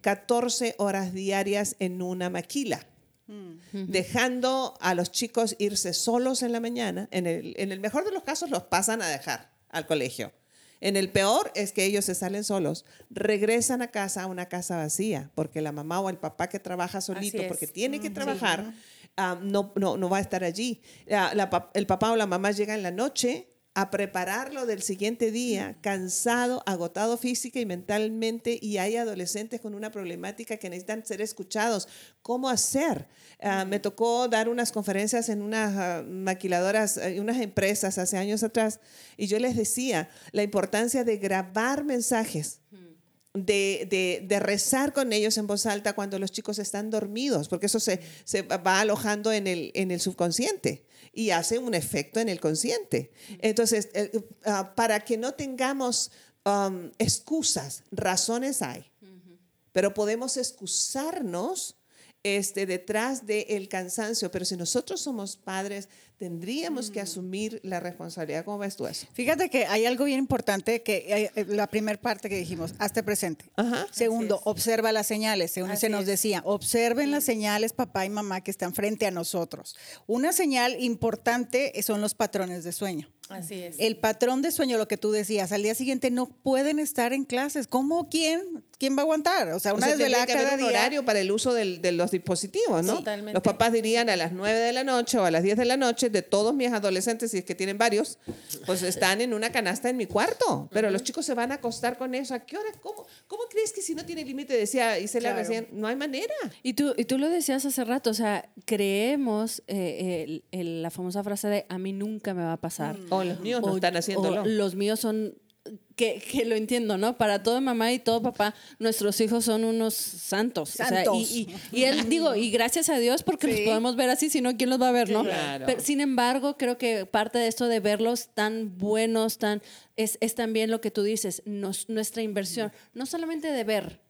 14 0.00 0.74
horas 0.78 1.12
diarias 1.12 1.76
en 1.78 2.02
una 2.02 2.30
maquila. 2.30 2.86
Mm. 3.26 3.86
Dejando 3.88 4.74
a 4.80 4.94
los 4.94 5.10
chicos 5.10 5.56
irse 5.58 5.94
solos 5.94 6.42
en 6.42 6.52
la 6.52 6.60
mañana, 6.60 7.08
en 7.10 7.26
el, 7.26 7.54
en 7.56 7.72
el 7.72 7.80
mejor 7.80 8.04
de 8.04 8.12
los 8.12 8.22
casos 8.22 8.50
los 8.50 8.64
pasan 8.64 9.00
a 9.00 9.08
dejar 9.08 9.50
al 9.70 9.86
colegio 9.86 10.32
en 10.80 10.96
el 10.96 11.10
peor 11.10 11.50
es 11.54 11.72
que 11.72 11.84
ellos 11.84 12.04
se 12.04 12.14
salen 12.14 12.44
solos, 12.44 12.84
regresan 13.10 13.82
a 13.82 13.88
casa, 13.88 14.22
a 14.22 14.26
una 14.26 14.46
casa 14.46 14.76
vacía, 14.76 15.30
porque 15.34 15.60
la 15.60 15.72
mamá 15.72 16.00
o 16.00 16.10
el 16.10 16.18
papá 16.18 16.48
que 16.48 16.58
trabaja 16.58 17.00
solito, 17.00 17.42
porque 17.48 17.66
tiene 17.66 18.00
que 18.00 18.10
trabajar, 18.10 18.72
ah, 19.16 19.38
no, 19.40 19.72
no, 19.76 19.96
no, 19.96 20.08
va 20.08 20.18
a 20.18 20.20
estar 20.20 20.44
allí. 20.44 20.80
el 21.74 21.86
papá 21.86 22.12
o 22.12 22.16
la 22.16 22.26
mamá 22.26 22.50
llega 22.50 22.74
en 22.74 22.82
la 22.82 22.90
noche 22.90 23.53
a 23.74 23.90
prepararlo 23.90 24.66
del 24.66 24.82
siguiente 24.82 25.32
día, 25.32 25.76
cansado, 25.80 26.62
agotado 26.64 27.16
física 27.16 27.58
y 27.58 27.66
mentalmente, 27.66 28.56
y 28.62 28.78
hay 28.78 28.96
adolescentes 28.96 29.60
con 29.60 29.74
una 29.74 29.90
problemática 29.90 30.58
que 30.58 30.70
necesitan 30.70 31.04
ser 31.04 31.20
escuchados. 31.20 31.88
¿Cómo 32.22 32.48
hacer? 32.48 33.08
Ah, 33.40 33.64
me 33.64 33.80
tocó 33.80 34.28
dar 34.28 34.48
unas 34.48 34.70
conferencias 34.70 35.28
en 35.28 35.42
unas 35.42 35.76
ah, 35.76 36.04
maquiladoras, 36.06 36.98
en 36.98 37.14
eh, 37.14 37.20
unas 37.20 37.40
empresas 37.40 37.98
hace 37.98 38.16
años 38.16 38.44
atrás, 38.44 38.78
y 39.16 39.26
yo 39.26 39.40
les 39.40 39.56
decía 39.56 40.08
la 40.30 40.44
importancia 40.44 41.02
de 41.02 41.16
grabar 41.16 41.82
mensajes 41.82 42.60
de, 43.34 44.22
de, 44.28 44.38
rezar 44.38 44.92
con 44.92 45.12
ellos 45.12 45.36
en 45.38 45.48
voz 45.48 45.66
alta 45.66 45.94
cuando 45.94 46.20
los 46.20 46.30
chicos 46.30 46.60
están 46.60 46.90
dormidos, 46.90 47.48
porque 47.48 47.66
eso 47.66 47.80
se, 47.80 48.00
se 48.22 48.42
va 48.42 48.80
alojando 48.80 49.32
en 49.32 49.48
el, 49.48 49.72
en 49.74 49.90
el 49.90 50.00
subconsciente 50.00 50.84
y 51.14 51.30
hace 51.30 51.58
un 51.58 51.74
efecto 51.74 52.20
en 52.20 52.28
el 52.28 52.40
consciente. 52.40 53.10
Entonces, 53.38 53.88
ah, 54.44 54.74
para 54.74 55.00
que 55.00 55.16
no 55.16 55.34
tengamos 55.34 56.10
um, 56.44 56.90
excusas, 56.98 57.84
razones 57.90 58.62
hay, 58.62 58.90
pero 59.72 59.94
podemos 59.94 60.36
excusarnos 60.36 61.76
este, 62.22 62.64
detrás 62.64 63.26
del 63.26 63.68
cansancio, 63.68 64.30
pero 64.30 64.44
si 64.44 64.56
nosotros 64.56 65.00
somos 65.00 65.36
padres 65.36 65.88
tendríamos 66.18 66.90
que 66.90 67.00
mm. 67.00 67.02
asumir 67.02 67.60
la 67.62 67.80
responsabilidad. 67.80 68.44
¿Cómo 68.44 68.58
ves 68.58 68.76
tú 68.76 68.86
eso? 68.86 69.06
Fíjate 69.12 69.50
que 69.50 69.66
hay 69.66 69.86
algo 69.86 70.04
bien 70.04 70.18
importante 70.18 70.82
que 70.82 71.04
eh, 71.08 71.30
eh, 71.34 71.44
la 71.48 71.66
primera 71.66 72.00
parte 72.00 72.28
que 72.28 72.36
dijimos, 72.36 72.74
hazte 72.78 73.02
presente. 73.02 73.46
Segundo, 73.90 74.40
observa 74.44 74.92
las 74.92 75.06
señales. 75.06 75.50
Según 75.50 75.76
se 75.76 75.88
nos 75.88 76.06
decía, 76.06 76.42
observen 76.44 77.10
las 77.10 77.24
señales 77.24 77.72
papá 77.72 78.04
y 78.04 78.10
mamá 78.10 78.42
que 78.42 78.50
están 78.50 78.74
frente 78.74 79.06
a 79.06 79.10
nosotros. 79.10 79.76
Una 80.06 80.32
señal 80.32 80.76
importante 80.82 81.72
son 81.82 82.00
los 82.00 82.14
patrones 82.14 82.64
de 82.64 82.72
sueño. 82.72 83.08
Así 83.30 83.62
es. 83.62 83.76
El 83.78 83.96
patrón 83.96 84.42
de 84.42 84.52
sueño, 84.52 84.76
lo 84.76 84.86
que 84.86 84.98
tú 84.98 85.10
decías, 85.10 85.50
al 85.52 85.62
día 85.62 85.74
siguiente 85.74 86.10
no 86.10 86.26
pueden 86.26 86.78
estar 86.78 87.14
en 87.14 87.24
clases. 87.24 87.66
¿Cómo 87.66 88.10
quién? 88.10 88.62
¿Quién 88.78 88.96
va 88.96 89.00
a 89.00 89.02
aguantar? 89.02 89.48
O 89.52 89.60
sea, 89.60 89.72
una 89.72 89.86
vez 89.86 89.96
desvelada 89.96 90.26
cada 90.26 90.56
un 90.56 90.64
horario 90.64 91.04
para 91.04 91.20
el 91.20 91.32
uso 91.32 91.54
de 91.54 91.92
los 91.92 92.10
dispositivos, 92.10 92.84
¿no? 92.84 92.96
Totalmente. 92.96 93.32
Los 93.32 93.42
papás 93.42 93.72
dirían 93.72 94.10
a 94.10 94.16
las 94.16 94.32
9 94.32 94.58
de 94.58 94.72
la 94.72 94.84
noche 94.84 95.18
o 95.18 95.24
a 95.24 95.30
las 95.30 95.42
10 95.42 95.56
de 95.56 95.64
la 95.64 95.76
noche 95.78 96.03
de 96.12 96.22
todos 96.22 96.54
mis 96.54 96.72
adolescentes, 96.72 97.30
si 97.30 97.38
es 97.38 97.44
que 97.44 97.54
tienen 97.54 97.78
varios, 97.78 98.18
pues 98.66 98.82
están 98.82 99.20
en 99.20 99.34
una 99.34 99.50
canasta 99.50 99.88
en 99.90 99.96
mi 99.96 100.06
cuarto. 100.06 100.68
Pero 100.72 100.90
los 100.90 101.02
chicos 101.02 101.26
se 101.26 101.34
van 101.34 101.52
a 101.52 101.56
acostar 101.56 101.98
con 101.98 102.14
eso. 102.14 102.34
¿A 102.34 102.40
qué 102.40 102.56
hora? 102.56 102.70
¿Cómo, 102.80 103.06
cómo 103.26 103.42
crees 103.50 103.72
que 103.72 103.82
si 103.82 103.94
no 103.94 104.04
tiene 104.04 104.24
límite? 104.24 104.56
Decía 104.56 104.98
Isela 104.98 105.30
claro. 105.30 105.38
recién, 105.38 105.68
no 105.72 105.86
hay 105.86 105.96
manera. 105.96 106.34
Y 106.62 106.74
tú, 106.74 106.94
y 106.96 107.04
tú 107.04 107.18
lo 107.18 107.28
decías 107.28 107.64
hace 107.64 107.84
rato, 107.84 108.10
o 108.10 108.14
sea, 108.14 108.48
creemos 108.64 109.62
eh, 109.66 110.42
la 110.52 110.90
famosa 110.90 111.22
frase 111.22 111.48
de 111.48 111.66
a 111.68 111.78
mí 111.78 111.92
nunca 111.92 112.34
me 112.34 112.42
va 112.42 112.54
a 112.54 112.60
pasar. 112.60 112.96
O 113.10 113.24
los 113.24 113.40
míos 113.40 113.62
no 113.62 113.74
están 113.74 113.96
haciéndolo. 113.96 114.44
los 114.44 114.74
míos 114.74 115.00
son 115.00 115.34
que, 115.96 116.20
que, 116.20 116.44
lo 116.44 116.54
entiendo, 116.54 116.98
¿no? 116.98 117.16
Para 117.16 117.42
todo 117.42 117.60
mamá 117.60 117.92
y 117.92 117.98
todo 117.98 118.22
papá, 118.22 118.54
nuestros 118.78 119.20
hijos 119.20 119.44
son 119.44 119.64
unos 119.64 119.94
santos. 119.94 120.70
santos. 120.70 121.30
y, 121.30 121.48
y, 121.72 121.84
él, 121.84 122.08
digo, 122.08 122.34
y 122.34 122.50
gracias 122.50 122.88
a 122.88 122.98
Dios 122.98 123.22
porque 123.22 123.46
los 123.46 123.60
podemos 123.60 123.96
ver 123.96 124.10
así, 124.10 124.30
si 124.30 124.40
no, 124.40 124.56
¿quién 124.56 124.70
los 124.70 124.80
va 124.80 124.88
a 124.88 124.92
ver, 124.92 125.10
no? 125.10 125.24
Pero, 125.66 125.80
sin 125.80 126.00
embargo, 126.00 126.56
creo 126.56 126.78
que 126.78 127.06
parte 127.06 127.38
de 127.38 127.48
esto 127.48 127.66
de 127.66 127.80
verlos 127.80 128.28
tan 128.34 128.76
buenos, 128.78 129.38
tan 129.38 129.62
es, 129.96 130.18
es 130.20 130.34
también 130.34 130.70
lo 130.70 130.80
que 130.80 130.90
tú 130.90 131.02
dices, 131.02 131.42
nos, 131.44 131.88
nuestra 131.88 132.22
inversión, 132.22 132.72
no 132.92 133.06
solamente 133.06 133.52
de 133.52 133.64
ver, 133.64 134.03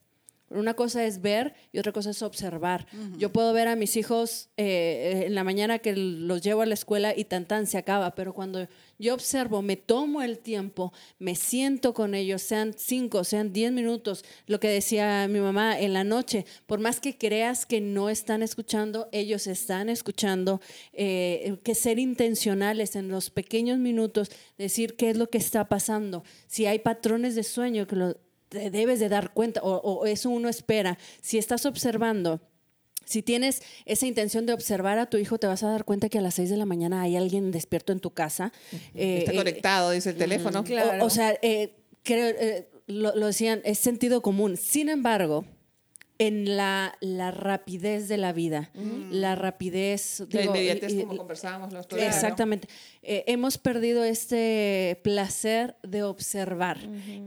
Una 0.50 0.74
cosa 0.74 1.04
es 1.04 1.20
ver 1.22 1.54
y 1.72 1.78
otra 1.78 1.92
cosa 1.92 2.10
es 2.10 2.22
observar. 2.22 2.86
Yo 3.16 3.32
puedo 3.32 3.52
ver 3.52 3.66
a 3.66 3.76
mis 3.76 3.96
hijos 3.96 4.50
eh, 4.56 5.24
en 5.26 5.34
la 5.34 5.42
mañana 5.42 5.78
que 5.78 5.96
los 5.96 6.42
llevo 6.42 6.62
a 6.62 6.66
la 6.66 6.74
escuela 6.74 7.14
y 7.16 7.24
tan 7.24 7.46
tan 7.46 7.66
se 7.66 7.78
acaba, 7.78 8.14
pero 8.14 8.34
cuando 8.34 8.68
yo 8.98 9.14
observo, 9.14 9.62
me 9.62 9.76
tomo 9.76 10.22
el 10.22 10.38
tiempo, 10.38 10.92
me 11.18 11.34
siento 11.34 11.94
con 11.94 12.14
ellos, 12.14 12.42
sean 12.42 12.74
cinco, 12.76 13.24
sean 13.24 13.52
diez 13.52 13.72
minutos, 13.72 14.24
lo 14.46 14.60
que 14.60 14.68
decía 14.68 15.26
mi 15.28 15.40
mamá 15.40 15.80
en 15.80 15.92
la 15.92 16.04
noche, 16.04 16.44
por 16.66 16.78
más 16.78 17.00
que 17.00 17.16
creas 17.16 17.66
que 17.66 17.80
no 17.80 18.08
están 18.08 18.42
escuchando, 18.42 19.08
ellos 19.12 19.46
están 19.46 19.88
escuchando, 19.88 20.60
eh, 20.92 21.56
que 21.64 21.74
ser 21.74 21.98
intencionales 21.98 22.96
en 22.96 23.08
los 23.08 23.30
pequeños 23.30 23.78
minutos, 23.78 24.30
decir 24.58 24.94
qué 24.94 25.10
es 25.10 25.16
lo 25.16 25.28
que 25.28 25.38
está 25.38 25.68
pasando, 25.68 26.22
si 26.46 26.66
hay 26.66 26.78
patrones 26.78 27.34
de 27.34 27.42
sueño 27.42 27.86
que 27.86 27.96
lo, 27.96 28.16
te 28.48 28.70
debes 28.70 29.00
de 29.00 29.08
dar 29.08 29.32
cuenta 29.32 29.60
o, 29.62 29.76
o 29.76 30.06
eso 30.06 30.30
uno 30.30 30.48
espera, 30.48 30.98
si 31.20 31.38
estás 31.38 31.66
observando 31.66 32.40
si 33.04 33.22
tienes 33.22 33.62
esa 33.84 34.06
intención 34.06 34.46
de 34.46 34.52
observar 34.52 34.98
a 34.98 35.06
tu 35.06 35.18
hijo, 35.18 35.38
te 35.38 35.46
vas 35.46 35.62
a 35.62 35.68
dar 35.68 35.84
cuenta 35.84 36.08
que 36.08 36.18
a 36.18 36.20
las 36.20 36.34
6 36.34 36.50
de 36.50 36.56
la 36.56 36.64
mañana 36.64 37.02
hay 37.02 37.16
alguien 37.16 37.50
despierto 37.50 37.92
en 37.92 38.00
tu 38.00 38.10
casa. 38.10 38.52
Eh, 38.94 39.18
Está 39.20 39.34
conectado, 39.34 39.90
dice 39.90 40.10
el 40.10 40.16
teléfono. 40.16 40.64
Claro. 40.64 41.04
O, 41.04 41.10
sea, 41.10 41.38
eh, 41.42 41.74
creo, 42.02 42.26
eh, 42.28 42.68
lo, 42.86 43.14
lo, 43.14 43.26
decían, 43.26 43.60
es 43.64 43.78
sentido 43.78 44.22
común. 44.22 44.56
Sin 44.56 44.88
embargo, 44.88 45.44
en 46.18 46.56
la, 46.56 46.96
la, 47.00 47.32
rapidez 47.32 48.06
de 48.08 48.18
la 48.18 48.32
vida, 48.32 48.70
mm. 48.74 49.10
la 49.10 49.34
rapidez... 49.34 50.22
La 50.30 50.44
inmediatez, 50.44 50.94
como 50.94 51.16
conversábamos 51.16 51.74
Exactamente. 51.96 52.68
Eh, 53.02 53.24
hemos 53.26 53.58
perdido 53.58 54.04
este 54.04 55.00
placer 55.02 55.76
de 55.82 56.04
observar 56.04 56.78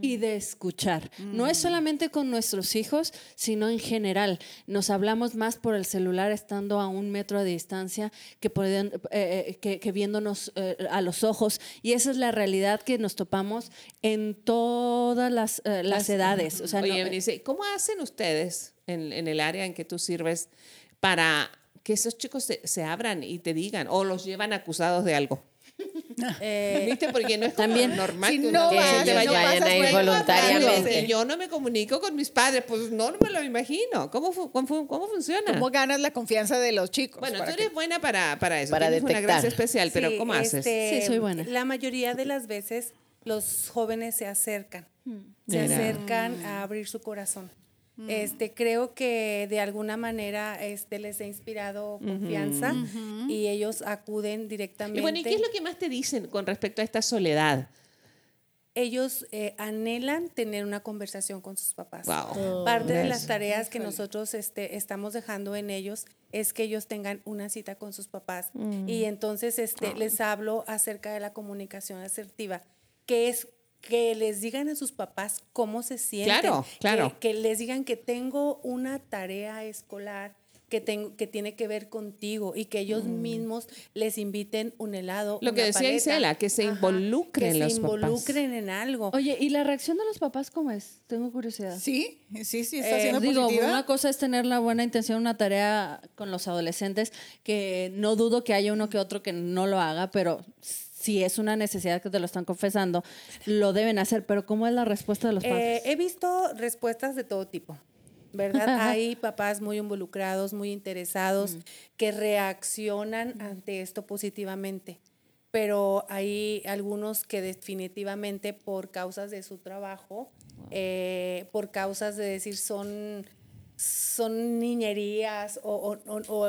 y 0.02 0.18
de 0.18 0.38
escuchar. 0.38 1.12
No 1.20 1.48
es 1.48 1.60
mm. 1.60 1.62
solamente 1.62 2.10
con 2.10 2.32
nuestros 2.32 2.76
hijos, 2.76 3.14
sino 3.36 3.70
en 3.70 3.80
general. 3.80 4.40
Nos 4.68 4.90
hablamos 4.90 5.36
más 5.36 5.58
por 5.58 5.76
el 5.76 5.86
celular 5.86 6.32
estando 6.32 6.80
a 6.80 6.88
un 6.88 7.12
metro 7.12 7.44
de 7.44 7.52
distancia 7.52 8.12
que, 8.40 8.48
eh, 8.48 8.92
eh, 9.12 9.58
que, 9.62 9.80
que, 9.80 9.92
viéndonos 9.92 10.54
a 10.90 11.02
los 11.02 11.24
ojos. 11.26 11.60
Y 11.82 11.92
esa 11.92 12.12
es 12.12 12.18
la 12.18 12.32
realidad 12.32 12.82
que 12.82 12.98
nos 12.98 13.16
topamos 13.16 13.72
en 14.02 14.34
todas 14.34 15.32
las, 15.32 15.62
las, 15.66 16.10
edades. 16.10 16.62
O 16.62 16.68
sea, 16.68 16.82
Oye, 16.82 17.10
dice, 17.10 17.44
¿cómo 17.44 17.64
hacen 17.76 18.00
ustedes? 18.00 18.74
En, 18.88 19.28
el 19.28 19.40
área 19.40 19.66
en 19.66 19.74
que 19.74 19.86
tú 19.86 20.00
sirves 20.00 20.50
para 21.00 21.52
que 21.84 21.94
esos 21.94 22.18
chicos 22.18 22.48
se, 22.64 22.84
abran 22.84 23.24
y 23.24 23.40
te 23.40 23.54
digan 23.54 23.88
o 23.90 24.04
los 24.04 24.26
llevan 24.26 24.54
acusados 24.54 25.06
de 25.06 25.16
algo? 25.16 25.44
Eh, 26.42 26.86
¿Viste? 26.88 27.10
Porque 27.10 27.38
no 27.38 27.46
es 27.46 27.54
También, 27.54 27.96
normal 27.96 28.32
que, 28.32 28.52
no 28.52 28.72
se 28.72 29.14
vayan 29.14 29.64
a 29.64 29.78
ir 29.78 29.94
voluntariamente. 29.94 31.06
yo 31.06 31.24
no 31.26 31.38
me 31.38 31.48
comunico 31.48 32.02
con 32.02 32.16
mis 32.16 32.32
padres, 32.32 32.64
pues 32.68 32.90
no, 32.90 33.12
me 33.22 33.30
lo 33.30 33.44
imagino. 33.44 34.10
¿Cómo, 34.10 34.32
cómo, 34.52 34.88
cómo, 34.88 35.08
funciona? 35.08 35.54
¿Cómo 35.54 35.70
ganas 35.70 36.00
la 36.00 36.10
confianza 36.10 36.58
de 36.58 36.72
los 36.72 36.90
chicos? 36.90 37.20
Bueno, 37.20 37.44
tú 37.46 37.52
eres 37.52 37.72
buena 37.72 38.00
para, 38.00 38.40
para 38.40 38.60
eso. 38.60 38.72
Para 38.72 38.88
Tienes 38.88 39.04
una 39.04 39.22
gracia 39.22 39.48
especial, 39.48 39.92
pero 39.94 40.18
¿cómo 40.18 40.34
haces? 40.34 40.66
Este, 40.66 41.02
sí, 41.02 41.06
soy 41.08 41.20
buena. 41.20 41.44
La 41.44 41.66
mayoría 41.66 42.16
de 42.16 42.26
las 42.26 42.48
veces 42.48 42.94
los 43.24 43.70
jóvenes 43.70 44.16
se 44.16 44.26
acercan. 44.26 44.88
Hmm. 45.06 45.36
Se 45.48 45.60
acercan 45.60 46.44
a 46.46 46.64
abrir 46.64 46.88
su 46.88 47.00
corazón. 47.00 47.52
Mm. 47.98 48.10
Este, 48.12 48.54
creo 48.54 48.94
que 48.94 49.48
de 49.50 49.60
alguna 49.60 49.98
manera 49.98 50.64
este, 50.64 51.00
les 51.00 51.20
ha 51.20 51.26
inspirado 51.26 52.00
confianza 52.00 52.76
y 53.28 53.48
ellos 53.48 53.82
acuden 53.82 54.48
directamente. 54.48 55.00
Y 55.00 55.02
bueno, 55.02 55.18
¿y 55.18 55.24
qué 55.24 55.34
es 55.34 55.42
lo 55.42 55.50
que 55.52 55.62
más 55.62 55.80
te 55.80 55.90
dicen 55.90 56.28
con 56.28 56.46
respecto 56.46 56.82
a 56.82 56.86
esta 56.86 57.02
soledad? 57.02 57.70
Ellos 58.76 59.26
eh, 59.32 59.56
anhelan 59.58 60.30
tener 60.30 60.64
una 60.64 60.82
conversación 60.82 61.42
con 61.42 61.58
sus 61.58 61.74
papás. 61.74 62.08
Oh, 62.08 62.64
Parte 62.64 62.94
de 62.94 63.06
las 63.06 63.26
tareas 63.26 63.70
que 63.70 63.80
nosotros 63.80 64.36
este, 64.36 64.76
estamos 64.76 65.14
dejando 65.14 65.56
en 65.56 65.72
ellos 65.72 66.06
es 66.32 66.54
que 66.54 66.64
ellos 66.64 66.86
tengan 66.86 67.24
una 67.26 67.50
cita 67.50 67.74
con 67.74 67.92
sus 67.94 68.08
papás. 68.08 68.52
Mm. 68.54 68.88
Y 68.88 69.06
entonces 69.06 69.58
este, 69.58 69.96
les 69.96 70.22
hablo 70.22 70.64
acerca 70.68 71.12
de 71.12 71.20
la 71.20 71.34
comunicación 71.34 72.02
asertiva, 72.02 72.62
que 73.08 73.30
es 73.30 73.48
que 73.82 74.16
les 74.16 74.42
digan 74.42 74.70
a 74.70 74.76
sus 74.76 74.92
papás 74.92 75.44
cómo 75.54 75.84
se 75.84 75.98
sienten. 75.98 76.40
Claro, 76.40 76.66
claro. 76.80 77.16
Que, 77.20 77.34
les 77.34 77.60
digan 77.60 77.84
que 77.84 77.96
tengo 77.96 78.60
una 78.64 79.00
tarea 79.00 79.64
escolar 79.64 80.36
que, 80.70 80.82
tengo, 80.82 81.16
que 81.16 81.28
tiene 81.28 81.56
que 81.56 81.68
ver 81.68 81.88
contigo 81.88 82.54
y 82.56 82.66
que 82.66 82.80
ellos 82.80 83.06
mm. 83.06 83.22
mismos 83.22 83.68
les 83.94 84.18
inviten 84.18 84.74
un 84.78 84.96
helado. 84.96 85.40
Lo 85.42 85.54
que 85.54 85.64
decía 85.64 85.94
Isela, 85.94 86.36
que 86.36 86.50
se 86.50 86.64
involucren 86.64 87.54
que 87.54 87.60
los 87.60 87.74
se 87.74 87.80
involucren 87.80 88.54
en 88.54 88.70
algo. 88.70 89.12
Oye, 89.14 89.38
¿y 89.40 89.50
la 89.50 89.64
reacción 89.64 89.98
de 89.98 90.04
los 90.06 90.20
papás 90.20 90.52
cómo 90.52 90.72
es? 90.72 91.02
Tengo 91.08 91.32
curiosidad. 91.32 91.78
Sí, 91.80 92.26
sí, 92.44 92.66
sí, 92.66 92.80
está 92.80 93.00
eh, 93.00 93.20
digo, 93.22 93.48
Una 93.48 93.86
cosa 93.86 94.10
es 94.10 94.18
tener 94.18 94.46
la 94.46 94.60
buena 94.60 94.84
intención, 94.84 95.20
una 95.20 95.38
tarea 95.38 96.02
con 96.16 96.32
los 96.32 96.48
adolescentes, 96.48 97.14
que 97.44 97.92
no 97.96 98.16
dudo 98.16 98.44
que 98.44 98.54
haya 98.54 98.74
uno 98.74 98.90
que 98.90 98.98
otro 98.98 99.24
que 99.24 99.32
no 99.32 99.68
lo 99.68 99.80
haga, 99.80 100.12
pero 100.12 100.44
si 100.98 101.24
es 101.24 101.38
una 101.38 101.56
necesidad 101.56 102.02
que 102.02 102.10
te 102.10 102.20
lo 102.20 102.26
están 102.26 102.46
confesando, 102.46 103.04
lo 103.46 103.74
deben 103.74 104.00
hacer. 104.00 104.26
Pero 104.26 104.46
¿cómo 104.46 104.68
es 104.68 104.74
la 104.74 104.86
respuesta 104.86 105.28
de 105.28 105.34
los 105.34 105.44
padres? 105.44 105.82
Eh, 105.86 105.92
he 105.92 105.96
visto 105.96 106.54
respuestas 106.56 107.16
de 107.16 107.24
todo 107.24 107.48
tipo. 107.48 107.78
¿Verdad? 108.34 108.68
Hay 108.90 109.16
papás 109.16 109.62
muy 109.62 109.78
involucrados, 109.78 110.54
muy 110.54 110.72
interesados, 110.72 111.56
mm. 111.56 111.60
que 111.98 112.12
reaccionan 112.12 113.42
ante 113.42 113.82
esto 113.82 114.06
positivamente 114.06 115.00
pero 115.50 116.06
hay 116.10 116.62
algunos 116.68 117.24
que 117.24 117.42
definitivamente 117.42 118.54
por 118.54 118.92
causas 118.92 119.32
de 119.32 119.42
su 119.42 119.58
trabajo, 119.58 120.30
eh, 120.70 121.48
por 121.52 121.72
causas 121.72 122.16
de 122.16 122.26
decir 122.26 122.58
son, 122.58 123.26
son 123.76 124.60
niñerías 124.60 125.60
o, 125.64 125.98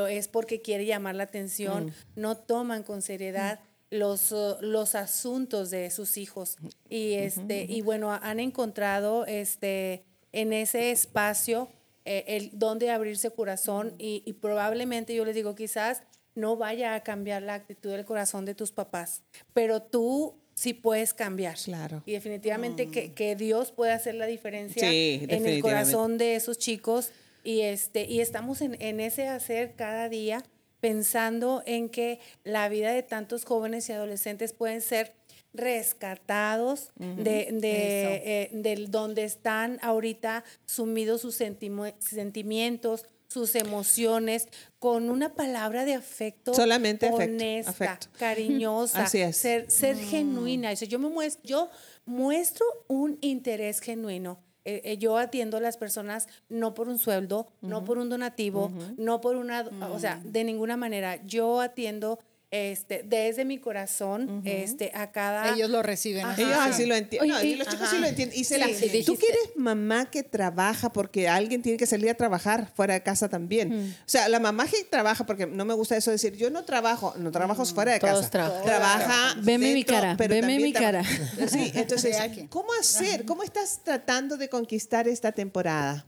es 0.08 0.28
porque 0.28 0.60
quiere 0.60 0.84
llamar 0.84 1.14
la 1.14 1.22
atención, 1.22 1.86
mm. 1.86 2.20
no 2.20 2.36
toman 2.36 2.82
con 2.82 3.00
seriedad 3.00 3.60
los, 3.90 4.34
los 4.60 4.94
asuntos 4.94 5.70
de 5.70 5.90
sus 5.90 6.16
hijos. 6.16 6.56
Y, 6.88 7.14
este, 7.14 7.64
y 7.68 7.80
bueno, 7.80 8.12
han 8.12 8.40
encontrado 8.40 9.24
este, 9.26 10.04
en 10.32 10.52
ese 10.52 10.90
espacio 10.90 11.68
eh, 12.04 12.24
el 12.26 12.58
donde 12.58 12.90
abrirse 12.90 13.30
corazón 13.30 13.94
y, 13.98 14.32
probablemente 14.40 15.14
yo 15.14 15.24
les 15.24 15.34
digo, 15.34 15.54
quizás 15.54 16.02
no 16.34 16.56
vaya 16.56 16.94
a 16.94 17.02
cambiar 17.02 17.42
la 17.42 17.54
actitud 17.54 17.90
del 17.90 18.04
corazón 18.04 18.44
de 18.44 18.54
tus 18.54 18.70
papás, 18.72 19.22
pero 19.52 19.82
tú 19.82 20.34
sí 20.54 20.72
puedes 20.72 21.12
cambiar. 21.12 21.56
Claro. 21.56 22.02
Y 22.06 22.12
definitivamente 22.12 22.90
que, 22.90 23.12
que, 23.12 23.36
Dios 23.36 23.72
puede 23.72 23.92
hacer 23.92 24.14
la 24.14 24.26
diferencia 24.26 24.90
en 24.90 25.46
el 25.46 25.60
corazón 25.60 26.18
de 26.18 26.36
esos 26.36 26.58
chicos. 26.58 27.10
Y, 27.44 27.60
este, 27.60 28.04
y 28.04 28.20
estamos 28.20 28.60
en, 28.60 28.80
en 28.80 29.00
ese 29.00 29.28
hacer 29.28 29.74
cada 29.76 30.08
día 30.08 30.44
pensando 30.80 31.62
en 31.66 31.88
que 31.88 32.20
la 32.44 32.68
vida 32.68 32.92
de 32.92 33.02
tantos 33.02 33.44
jóvenes 33.44 33.88
y 33.88 33.92
adolescentes 33.92 34.52
pueden 34.52 34.80
ser 34.80 35.14
rescatados 35.54 36.90
de, 36.96 38.48
de, 38.52 38.86
donde 38.88 39.24
están 39.24 39.78
ahorita 39.82 40.44
sumidos 40.66 41.22
sus 41.22 41.34
sentimientos, 41.34 43.06
sus 43.28 43.54
emociones, 43.54 44.48
con 44.78 45.10
una 45.10 45.34
palabra 45.34 45.84
de 45.84 45.94
afecto 45.94 46.54
Solamente 46.54 47.10
honesta, 47.10 47.98
cariñosa, 48.18 49.06
ser, 49.06 49.70
ser 49.70 49.96
mm. 49.96 50.08
genuina. 50.08 50.72
Yo, 50.74 50.98
me 50.98 51.08
muestro, 51.08 51.42
yo 51.44 51.70
muestro 52.06 52.64
un 52.86 53.18
interés 53.20 53.80
genuino 53.80 54.38
eh, 54.68 54.82
eh, 54.84 54.98
yo 54.98 55.16
atiendo 55.16 55.56
a 55.56 55.60
las 55.60 55.78
personas 55.78 56.28
no 56.50 56.74
por 56.74 56.90
un 56.90 56.98
sueldo, 56.98 57.48
no 57.62 57.86
por 57.86 57.96
un 57.96 58.10
donativo, 58.10 58.70
no 58.98 59.22
por 59.22 59.36
una, 59.36 59.66
o 59.90 59.98
sea, 59.98 60.16
mm. 60.16 60.30
de 60.30 60.44
ninguna 60.44 60.76
manera. 60.76 61.24
Yo 61.24 61.62
atiendo 61.62 62.18
este, 62.50 63.02
desde 63.04 63.44
mi 63.44 63.58
corazón, 63.58 64.42
este, 64.44 64.90
a 64.94 65.10
cada... 65.12 65.54
Ellos 65.54 65.68
lo 65.68 65.82
reciben. 65.82 66.26
Ellos 66.36 66.56
así 66.58 66.86
lo 66.86 66.94
entienden. 66.94 67.30
No, 67.30 67.56
los 67.56 67.68
chicos 67.68 67.88
sí 67.90 67.98
lo 67.98 68.06
entienden. 68.06 68.38
Y 68.38 68.44
se 68.44 68.58
la, 68.58 68.66
tú 69.04 69.16
quieres 69.16 69.50
mamá 69.56 70.10
que 70.10 70.22
trabaja 70.22 70.90
porque 70.90 71.28
alguien 71.28 71.62
tiene 71.62 71.76
que 71.76 71.86
salir 71.86 72.08
a 72.08 72.14
trabajar 72.14 72.70
fuera 72.74 72.94
de 72.94 73.02
casa 73.02 73.28
también. 73.28 73.94
O 74.00 74.08
sea, 74.08 74.28
la 74.28 74.40
mamá 74.40 74.66
que 74.66 74.84
trabaja, 74.84 75.26
porque 75.26 75.46
no 75.46 75.64
me 75.64 75.74
gusta 75.74 75.96
eso 75.96 76.10
decir, 76.10 76.36
yo 76.36 76.50
no 76.50 76.64
trabajo, 76.64 77.14
no 77.18 77.30
trabajo 77.30 77.64
fuera 77.66 77.92
de 77.92 78.00
casa. 78.00 78.30
Trabaja 78.30 79.34
Veme 79.42 79.74
mi 79.74 79.84
cara, 79.84 80.14
veme 80.14 80.58
mi 80.58 80.72
cara. 80.72 81.02
Sí, 81.48 81.72
entonces, 81.74 82.16
¿cómo 82.48 82.68
hacer? 82.80 83.24
¿Cómo 83.24 83.42
estás 83.42 83.80
tratando 83.84 84.36
de 84.36 84.48
conquistar 84.48 85.06
esta 85.08 85.32
temporada? 85.32 86.06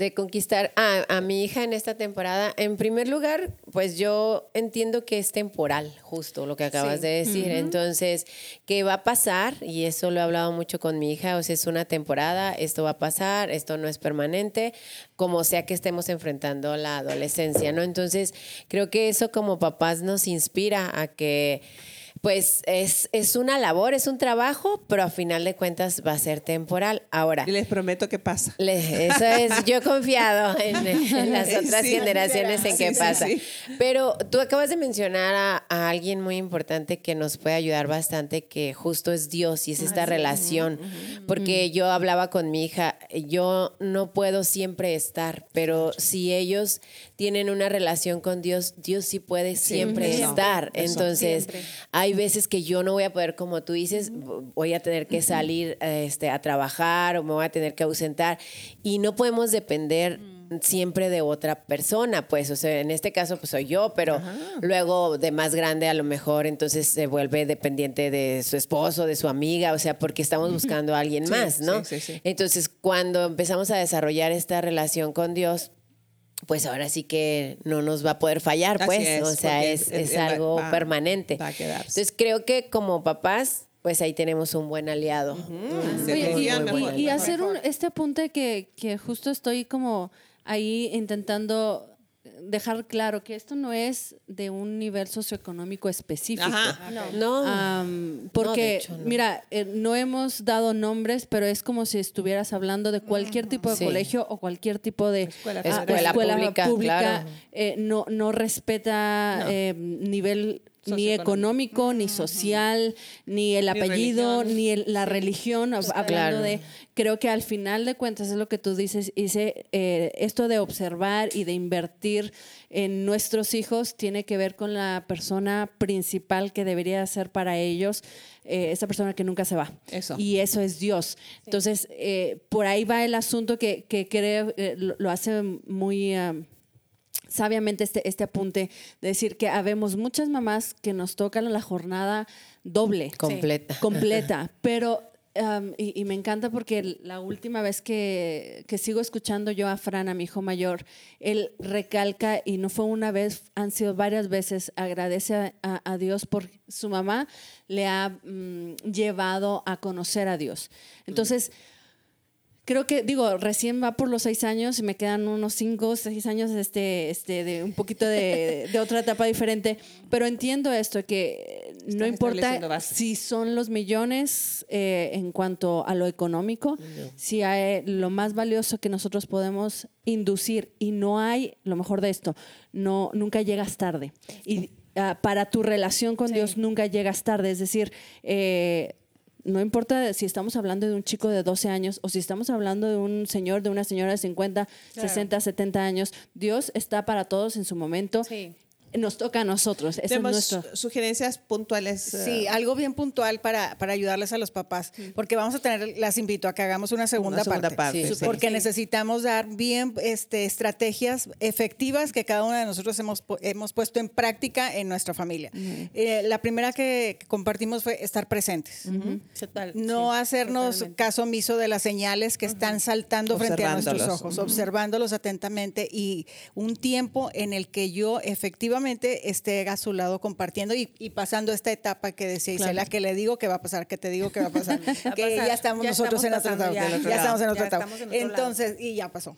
De 0.00 0.14
conquistar 0.14 0.72
a, 0.76 1.20
mi 1.20 1.44
hija 1.44 1.62
en 1.62 1.74
esta 1.74 1.94
temporada, 1.94 2.54
en 2.56 2.78
primer 2.78 3.06
lugar, 3.06 3.50
pues 3.70 3.98
yo 3.98 4.50
entiendo 4.54 5.04
que 5.04 5.18
es 5.18 5.30
temporal, 5.30 5.94
justo 6.00 6.46
lo 6.46 6.56
que 6.56 6.64
acabas 6.64 7.02
de 7.02 7.08
decir. 7.08 7.50
Entonces, 7.50 8.24
¿qué 8.64 8.82
va 8.82 8.94
a 8.94 9.04
pasar? 9.04 9.56
Y 9.60 9.84
eso 9.84 10.10
lo 10.10 10.20
he 10.20 10.22
hablado 10.22 10.52
mucho 10.52 10.80
con 10.80 10.98
mi 10.98 11.12
hija, 11.12 11.36
o 11.36 11.42
sea, 11.42 11.52
es 11.52 11.66
una 11.66 11.84
temporada, 11.84 12.54
esto 12.54 12.82
va 12.82 12.90
a 12.90 12.98
pasar, 12.98 13.50
esto 13.50 13.76
no 13.76 13.88
es 13.88 13.98
permanente, 13.98 14.72
como 15.16 15.44
sea 15.44 15.66
que 15.66 15.74
estemos 15.74 16.08
enfrentando 16.08 16.74
la 16.78 16.96
adolescencia, 16.96 17.70
¿no? 17.70 17.82
Entonces, 17.82 18.32
creo 18.68 18.88
que 18.88 19.10
eso 19.10 19.30
como 19.30 19.58
papás 19.58 20.00
nos 20.00 20.26
inspira 20.26 20.90
a 20.98 21.08
que 21.08 21.60
pues 22.20 22.62
es, 22.66 23.08
es 23.12 23.34
una 23.34 23.58
labor, 23.58 23.94
es 23.94 24.06
un 24.06 24.18
trabajo, 24.18 24.84
pero 24.88 25.02
a 25.02 25.10
final 25.10 25.44
de 25.44 25.54
cuentas 25.54 26.02
va 26.06 26.12
a 26.12 26.18
ser 26.18 26.40
temporal. 26.40 27.02
Ahora. 27.10 27.44
Y 27.46 27.50
les 27.50 27.66
prometo 27.66 28.08
que 28.08 28.18
pasa. 28.18 28.54
eso 28.58 29.24
es, 29.24 29.64
yo 29.64 29.76
he 29.76 29.80
confiado 29.80 30.56
en, 30.60 30.74
las 31.32 31.48
otras 31.54 31.82
generaciones 31.82 32.64
en 32.64 32.76
que 32.76 32.92
pasa. 32.92 33.26
pero 33.78 34.16
tú 34.30 34.40
acabas 34.40 34.68
de 34.68 34.76
mencionar 34.76 35.34
a, 35.68 35.88
alguien 35.88 36.20
muy 36.20 36.36
importante 36.36 36.98
que 36.98 37.14
nos 37.14 37.38
puede 37.38 37.56
ayudar 37.56 37.86
bastante, 37.86 38.44
que 38.44 38.74
justo 38.74 39.12
es 39.12 39.30
Dios 39.30 39.66
y 39.68 39.72
es 39.72 39.80
esta 39.80 40.04
relación. 40.04 40.78
Porque 41.26 41.70
yo 41.70 41.90
hablaba 41.90 42.28
con 42.28 42.50
mi 42.50 42.64
hija, 42.64 42.98
yo 43.10 43.76
no 43.80 44.12
puedo 44.12 44.44
siempre 44.44 44.94
estar, 44.94 45.46
pero 45.52 45.92
si 45.96 46.34
ellos 46.34 46.80
tienen 47.16 47.50
una 47.50 47.68
relación 47.68 48.20
con 48.20 48.42
Dios, 48.42 48.74
Dios 48.76 49.06
sí 49.06 49.20
puede 49.20 49.56
siempre 49.56 50.22
estar. 50.22 50.70
Entonces, 50.74 51.48
hay 51.92 52.09
hay 52.10 52.16
veces 52.16 52.48
que 52.48 52.64
yo 52.64 52.82
no 52.82 52.92
voy 52.92 53.04
a 53.04 53.12
poder, 53.12 53.36
como 53.36 53.62
tú 53.62 53.72
dices, 53.72 54.10
voy 54.12 54.74
a 54.74 54.80
tener 54.80 55.06
que 55.06 55.22
salir 55.22 55.78
este, 55.80 56.28
a 56.28 56.42
trabajar 56.42 57.16
o 57.16 57.22
me 57.22 57.32
voy 57.32 57.44
a 57.44 57.50
tener 57.50 57.76
que 57.76 57.84
ausentar. 57.84 58.38
Y 58.82 58.98
no 58.98 59.14
podemos 59.14 59.52
depender 59.52 60.18
siempre 60.60 61.08
de 61.08 61.20
otra 61.20 61.62
persona, 61.66 62.26
pues, 62.26 62.50
o 62.50 62.56
sea, 62.56 62.80
en 62.80 62.90
este 62.90 63.12
caso 63.12 63.36
pues 63.36 63.50
soy 63.50 63.66
yo, 63.66 63.92
pero 63.94 64.20
luego 64.60 65.16
de 65.16 65.30
más 65.30 65.54
grande 65.54 65.86
a 65.86 65.94
lo 65.94 66.02
mejor 66.02 66.48
entonces 66.48 66.88
se 66.88 67.06
vuelve 67.06 67.46
dependiente 67.46 68.10
de 68.10 68.42
su 68.42 68.56
esposo, 68.56 69.06
de 69.06 69.14
su 69.14 69.28
amiga, 69.28 69.72
o 69.72 69.78
sea, 69.78 70.00
porque 70.00 70.22
estamos 70.22 70.52
buscando 70.52 70.96
a 70.96 70.98
alguien 70.98 71.30
más, 71.30 71.60
¿no? 71.60 71.82
entonces, 72.24 72.68
cuando 72.68 73.26
empezamos 73.26 73.70
a 73.70 73.76
desarrollar 73.76 74.32
esta 74.32 74.60
relación 74.60 75.12
con 75.12 75.34
Dios, 75.34 75.70
pues 76.46 76.66
ahora 76.66 76.88
sí 76.88 77.02
que 77.02 77.58
no 77.64 77.82
nos 77.82 78.04
va 78.04 78.12
a 78.12 78.18
poder 78.18 78.40
fallar, 78.40 78.84
pues, 78.84 79.22
o 79.22 79.34
sea, 79.34 79.64
es, 79.64 80.16
algo 80.16 80.60
permanente. 80.70 81.38
Entonces 81.40 82.12
creo 82.16 82.44
que 82.44 82.70
como 82.70 83.02
papás, 83.04 83.66
pues 83.82 84.02
ahí 84.02 84.12
tenemos 84.12 84.54
un 84.54 84.68
buen 84.68 84.88
aliado. 84.88 85.36
y, 86.96 87.08
hacer 87.08 87.42
un, 87.42 87.56
este 87.62 87.86
apunte 87.86 88.30
que, 88.30 88.70
que 88.76 88.98
justo 88.98 89.30
estoy 89.30 89.64
como 89.64 90.10
ahí 90.44 90.90
intentando 90.92 91.89
dejar 92.42 92.86
claro 92.86 93.22
que 93.22 93.34
esto 93.34 93.54
no 93.54 93.72
es 93.72 94.16
de 94.26 94.50
un 94.50 94.78
nivel 94.78 95.08
socioeconómico 95.08 95.88
específico. 95.88 96.50
No. 97.14 97.44
porque, 98.32 98.82
mira, 99.04 99.44
eh, 99.50 99.64
no 99.64 99.94
hemos 99.96 100.44
dado 100.44 100.74
nombres, 100.74 101.26
pero 101.26 101.46
es 101.46 101.62
como 101.62 101.86
si 101.86 101.98
estuvieras 101.98 102.52
hablando 102.52 102.92
de 102.92 103.00
cualquier 103.00 103.46
tipo 103.46 103.74
de 103.74 103.84
colegio 103.84 104.26
o 104.28 104.38
cualquier 104.38 104.78
tipo 104.78 105.10
de 105.10 105.30
escuela, 105.64 106.12
pública. 106.66 107.26
Eh, 107.52 107.74
no, 107.78 108.06
no 108.08 108.32
respeta 108.32 109.44
eh, 109.48 109.74
nivel 109.76 110.62
ni 110.90 111.10
económico, 111.10 111.94
ni 111.94 112.08
social, 112.08 112.94
ni 113.26 113.56
el 113.56 113.68
apellido, 113.68 114.44
ni, 114.44 114.76
la 114.76 115.04
religión, 115.04 115.74
hablando 115.74 116.42
de, 116.42 116.60
creo 116.94 117.18
que 117.18 117.28
al 117.28 117.42
final 117.42 117.84
de 117.84 117.94
cuentas 117.94 118.28
es 118.28 118.36
lo 118.36 118.48
que 118.48 118.58
tú 118.58 118.74
dices, 118.74 119.12
hice, 119.14 119.66
eh, 119.72 120.12
esto 120.16 120.48
de 120.48 120.58
observar 120.58 121.30
y 121.34 121.44
de 121.44 121.52
invertir 121.52 122.32
en 122.68 123.04
nuestros 123.04 123.54
hijos 123.54 123.96
tiene 123.96 124.24
que 124.24 124.36
ver 124.36 124.56
con 124.56 124.74
la 124.74 125.04
persona 125.06 125.70
principal 125.78 126.52
que 126.52 126.64
debería 126.64 127.06
ser 127.06 127.30
para 127.30 127.58
ellos, 127.58 128.02
eh, 128.44 128.70
esa 128.72 128.86
persona 128.86 129.14
que 129.14 129.24
nunca 129.24 129.44
se 129.44 129.56
va. 129.56 129.72
Eso. 129.90 130.16
Y 130.18 130.38
eso 130.38 130.60
es 130.60 130.78
Dios. 130.78 131.16
Entonces, 131.46 131.88
eh, 131.90 132.38
por 132.48 132.66
ahí 132.66 132.84
va 132.84 133.04
el 133.04 133.14
asunto 133.14 133.58
que, 133.58 133.84
que 133.88 134.08
creo, 134.08 134.52
lo 134.76 135.10
hace 135.10 135.42
muy 135.42 136.14
sabiamente 137.30 137.84
este, 137.84 138.06
este 138.06 138.24
apunte 138.24 138.70
de 139.00 139.08
decir 139.08 139.36
que 139.36 139.48
habemos 139.48 139.96
muchas 139.96 140.28
mamás 140.28 140.74
que 140.74 140.92
nos 140.92 141.16
tocan 141.16 141.50
la 141.52 141.62
jornada 141.62 142.26
doble. 142.64 143.12
Completa. 143.16 143.76
Completa. 143.80 144.50
Pero, 144.60 145.02
y, 145.78 146.04
me 146.04 146.14
encanta 146.14 146.50
porque 146.50 146.98
la 147.02 147.20
última 147.20 147.62
vez 147.62 147.80
que, 147.80 148.64
que, 148.66 148.78
sigo 148.78 149.00
escuchando 149.00 149.52
yo 149.52 149.68
a 149.68 149.76
Fran, 149.76 150.08
a 150.08 150.14
mi 150.14 150.24
hijo 150.24 150.42
mayor, 150.42 150.84
él 151.20 151.52
recalca, 151.58 152.42
y 152.44 152.58
no 152.58 152.68
fue 152.68 152.84
una 152.84 153.12
vez, 153.12 153.44
han 153.54 153.70
sido 153.70 153.94
varias 153.94 154.28
veces, 154.28 154.72
agradece 154.76 155.54
a, 155.62 155.98
Dios 155.98 156.26
por 156.26 156.50
su 156.68 156.88
mamá 156.88 157.28
le 157.68 157.86
ha 157.86 158.18
mm, 158.24 158.74
llevado 158.92 159.62
a 159.66 159.76
conocer 159.78 160.28
a 160.28 160.36
Dios. 160.36 160.70
Entonces, 161.06 161.52
creo 162.70 162.86
que, 162.86 163.02
digo, 163.02 163.36
recién 163.36 163.82
va 163.82 163.96
por 163.96 164.08
los 164.08 164.22
seis 164.22 164.44
años 164.44 164.78
y 164.78 164.84
me 164.84 164.94
quedan 164.94 165.26
unos 165.26 165.54
cinco, 165.54 165.96
seis 165.96 166.24
años 166.26 166.52
este, 166.52 167.10
este, 167.10 167.42
de 167.42 167.64
un 167.64 167.72
poquito 167.72 168.06
de, 168.06 168.70
otra 168.80 169.00
etapa 169.00 169.24
diferente, 169.24 169.76
pero 170.08 170.24
entiendo 170.24 170.72
esto, 170.72 171.04
que 171.04 171.76
no 171.88 172.06
importa 172.06 172.78
si 172.78 173.16
son 173.16 173.56
los 173.56 173.70
millones 173.70 174.64
eh, 174.68 175.10
en 175.14 175.32
cuanto 175.32 175.84
a 175.84 175.96
lo 175.96 176.06
económico, 176.06 176.78
si 177.16 177.42
hay 177.42 177.82
lo 177.86 178.08
más 178.08 178.34
valioso 178.34 178.78
que 178.78 178.88
nosotros 178.88 179.26
podemos 179.26 179.88
inducir 180.04 180.72
y 180.78 180.92
no 180.92 181.18
hay, 181.18 181.54
lo 181.64 181.74
mejor 181.74 182.00
de 182.00 182.10
esto, 182.10 182.36
no, 182.72 183.10
nunca 183.14 183.42
llegas 183.42 183.78
tarde. 183.78 184.12
Y 184.44 184.70
ah, 184.94 185.18
para 185.20 185.50
tu 185.50 185.64
relación 185.64 186.14
con 186.14 186.32
Dios 186.32 186.56
nunca 186.56 186.86
llegas 186.86 187.24
tarde, 187.24 187.50
es 187.50 187.58
decir, 187.58 187.92
eh, 188.22 188.94
no 189.44 189.60
importa 189.60 190.12
si 190.12 190.26
estamos 190.26 190.56
hablando 190.56 190.86
de 190.86 190.94
un 190.94 191.02
chico 191.02 191.28
de 191.28 191.42
12 191.42 191.68
años 191.68 192.00
o 192.02 192.08
si 192.08 192.18
estamos 192.18 192.50
hablando 192.50 192.88
de 192.88 192.96
un 192.96 193.26
señor, 193.26 193.62
de 193.62 193.70
una 193.70 193.84
señora 193.84 194.12
de 194.12 194.18
50, 194.18 194.68
60, 194.94 195.40
70 195.40 195.80
años, 195.80 196.12
Dios 196.34 196.72
está 196.74 197.04
para 197.04 197.24
todos 197.24 197.56
en 197.56 197.64
su 197.64 197.76
momento. 197.76 198.24
Sí 198.24 198.54
nos 198.98 199.16
toca 199.16 199.42
a 199.42 199.44
nosotros. 199.44 199.96
Tenemos 199.96 200.56
sugerencias 200.74 201.38
puntuales. 201.38 202.02
Sí, 202.02 202.46
eh, 202.46 202.48
algo 202.48 202.74
bien 202.74 202.94
puntual 202.94 203.40
para, 203.40 203.76
para 203.78 203.92
ayudarles 203.92 204.32
a 204.32 204.38
los 204.38 204.50
papás, 204.50 204.92
porque 205.14 205.36
vamos 205.36 205.54
a 205.54 205.60
tener, 205.60 205.96
las 205.98 206.18
invito 206.18 206.48
a 206.48 206.54
que 206.54 206.62
hagamos 206.62 206.92
una 206.92 207.06
segunda, 207.06 207.44
parte, 207.44 207.76
porque 208.24 208.50
necesitamos 208.50 209.22
dar 209.22 209.46
bien 209.46 209.94
este, 210.02 210.44
estrategias 210.44 211.28
efectivas 211.38 212.12
que 212.12 212.24
cada 212.24 212.44
uno 212.44 212.56
de 212.56 212.64
nosotros 212.64 212.98
hemos, 212.98 213.22
hemos 213.40 213.72
puesto 213.72 214.00
en 214.00 214.08
práctica 214.08 214.74
en 214.74 214.88
nuestra 214.88 215.14
familia. 215.14 215.50
Eh, 215.54 216.22
la 216.24 216.40
primera 216.42 216.72
que 216.72 217.18
compartimos 217.28 217.84
fue 217.84 218.02
estar 218.02 218.28
presentes. 218.28 218.88
No 219.74 220.12
hacernos 220.12 220.86
caso 220.96 221.22
omiso 221.22 221.56
de 221.56 221.68
las 221.68 221.82
señales 221.82 222.38
que 222.38 222.46
están 222.46 222.80
saltando 222.80 223.38
frente 223.38 223.64
a 223.64 223.74
nuestros 223.74 224.02
ojos, 224.08 224.38
observándolos 224.38 225.12
atentamente 225.12 225.88
y 225.90 226.26
un 226.54 226.76
tiempo 226.76 227.30
en 227.34 227.52
el 227.52 227.68
que 227.68 227.92
yo 227.92 228.20
efectivamente 228.20 228.79
esté 228.86 229.68
a 229.68 229.76
su 229.76 229.92
lado 229.92 230.20
compartiendo 230.20 230.74
y, 230.74 230.86
pasando 231.10 231.52
esta 231.52 231.72
etapa 231.72 232.12
que 232.12 232.26
decía 232.26 232.54
Isela, 232.54 232.86
que 232.86 233.00
le 233.00 233.14
digo 233.14 233.38
que 233.38 233.48
va 233.48 233.54
a 233.54 233.62
pasar, 233.62 233.86
que 233.86 233.98
te 233.98 234.10
digo 234.10 234.30
que 234.30 234.40
va 234.40 234.46
a 234.46 234.50
pasar, 234.50 234.80
que 235.16 235.36
ya 235.36 235.54
estamos 235.54 235.84
nosotros 235.84 236.22
en 236.24 236.34
otra 236.34 236.54
etapa. 236.54 236.72
Ya, 236.72 237.16
estamos 237.16 237.40
en 237.40 237.48
otra 237.48 237.66
etapa. 237.66 237.88
Entonces, 238.10 238.76
y 238.78 238.94
ya 238.94 239.08
pasó. 239.08 239.36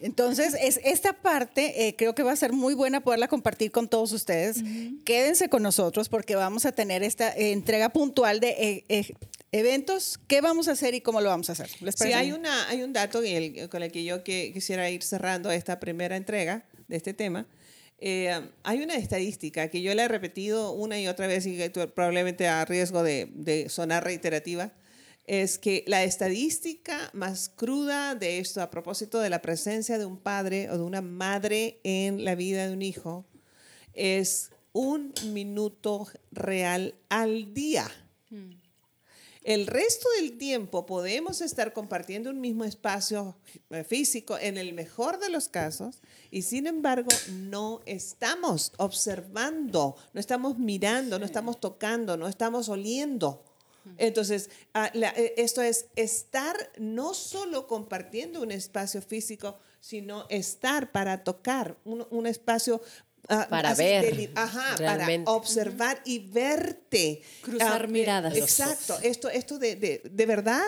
Entonces, 0.00 0.54
es, 0.60 0.80
esta 0.84 1.12
parte 1.14 1.88
eh, 1.88 1.96
creo 1.96 2.14
que 2.14 2.22
va 2.22 2.32
a 2.32 2.36
ser 2.36 2.52
muy 2.52 2.74
buena 2.74 3.00
poderla 3.00 3.28
compartir 3.28 3.70
con 3.70 3.88
todos 3.88 4.12
ustedes. 4.12 4.58
Quédense 5.04 5.48
con 5.48 5.62
nosotros 5.62 6.08
porque 6.08 6.36
vamos 6.36 6.66
a 6.66 6.72
tener 6.72 7.02
esta 7.02 7.32
eh, 7.32 7.52
entrega 7.52 7.88
puntual 7.90 8.40
de 8.40 8.84
eh, 8.88 9.14
eventos, 9.52 10.18
qué 10.26 10.40
vamos 10.40 10.68
a 10.68 10.72
hacer 10.72 10.94
y 10.94 11.00
cómo 11.00 11.20
lo 11.20 11.28
vamos 11.28 11.48
a 11.48 11.52
hacer. 11.52 11.68
sí, 11.68 12.12
hay, 12.12 12.32
una, 12.32 12.68
hay 12.68 12.82
un 12.82 12.92
dato 12.92 13.20
con 13.70 13.82
el 13.82 13.92
que 13.92 14.04
yo 14.04 14.22
quisiera 14.22 14.90
ir 14.90 15.02
cerrando 15.02 15.50
esta 15.50 15.80
primera 15.80 16.16
entrega 16.16 16.64
de 16.88 16.96
este 16.96 17.14
tema. 17.14 17.46
Eh, 17.98 18.50
hay 18.62 18.82
una 18.82 18.94
estadística 18.94 19.68
que 19.68 19.80
yo 19.80 19.94
le 19.94 20.02
he 20.02 20.08
repetido 20.08 20.72
una 20.72 21.00
y 21.00 21.08
otra 21.08 21.26
vez 21.26 21.46
y 21.46 21.56
probablemente 21.94 22.46
a 22.46 22.64
riesgo 22.64 23.02
de, 23.02 23.66
sonar 23.68 24.04
reiterativa, 24.04 24.72
es 25.26 25.58
que 25.58 25.82
la 25.86 26.04
estadística 26.04 27.10
más 27.12 27.48
cruda 27.48 28.14
de 28.14 28.38
esto 28.38 28.62
a 28.62 28.70
propósito 28.70 29.18
de 29.18 29.30
la 29.30 29.42
presencia 29.42 29.98
de 29.98 30.06
un 30.06 30.18
padre 30.18 30.70
o 30.70 30.76
de 30.76 30.84
una 30.84 31.00
madre 31.00 31.80
en 31.82 32.24
la 32.24 32.34
vida 32.34 32.66
de 32.66 32.72
un 32.72 32.82
hijo 32.82 33.26
es 33.92 34.50
un 34.72 35.12
minuto 35.32 36.06
real 36.30 36.94
al 37.08 37.54
día. 37.54 37.90
Hmm. 38.30 38.65
El 39.46 39.68
resto 39.68 40.08
del 40.18 40.38
tiempo 40.38 40.86
podemos 40.86 41.40
estar 41.40 41.72
compartiendo 41.72 42.30
un 42.30 42.40
mismo 42.40 42.64
espacio 42.64 43.36
eh, 43.70 43.84
físico 43.84 44.36
en 44.36 44.56
el 44.56 44.72
mejor 44.72 45.20
de 45.20 45.30
los 45.30 45.48
casos 45.48 46.02
y 46.32 46.42
sin 46.42 46.66
embargo 46.66 47.10
no 47.30 47.80
estamos 47.86 48.72
observando, 48.78 49.94
no 50.12 50.18
estamos 50.18 50.58
mirando, 50.58 51.20
no 51.20 51.24
estamos 51.24 51.60
tocando, 51.60 52.16
no 52.16 52.26
estamos 52.26 52.68
oliendo. 52.68 53.44
Entonces, 53.98 54.50
ah, 54.74 54.90
eh, 54.92 55.34
esto 55.36 55.62
es 55.62 55.86
estar 55.94 56.56
no 56.76 57.14
solo 57.14 57.68
compartiendo 57.68 58.42
un 58.42 58.50
espacio 58.50 59.00
físico, 59.00 59.60
sino 59.78 60.26
estar 60.28 60.90
para 60.90 61.22
tocar 61.22 61.76
un 61.84 62.26
espacio 62.26 62.82
Ah, 63.28 63.46
para 63.48 63.74
ver. 63.74 64.30
ajá, 64.34 64.76
para 64.76 65.08
observar 65.26 66.00
y 66.04 66.18
verte. 66.18 67.22
Cruzar 67.42 67.84
ah, 67.84 67.86
miradas. 67.86 68.36
Exacto. 68.36 68.98
Esto, 69.02 69.28
esto 69.28 69.58
de, 69.58 69.76
de, 69.76 70.02
de, 70.04 70.26
verdad, 70.26 70.64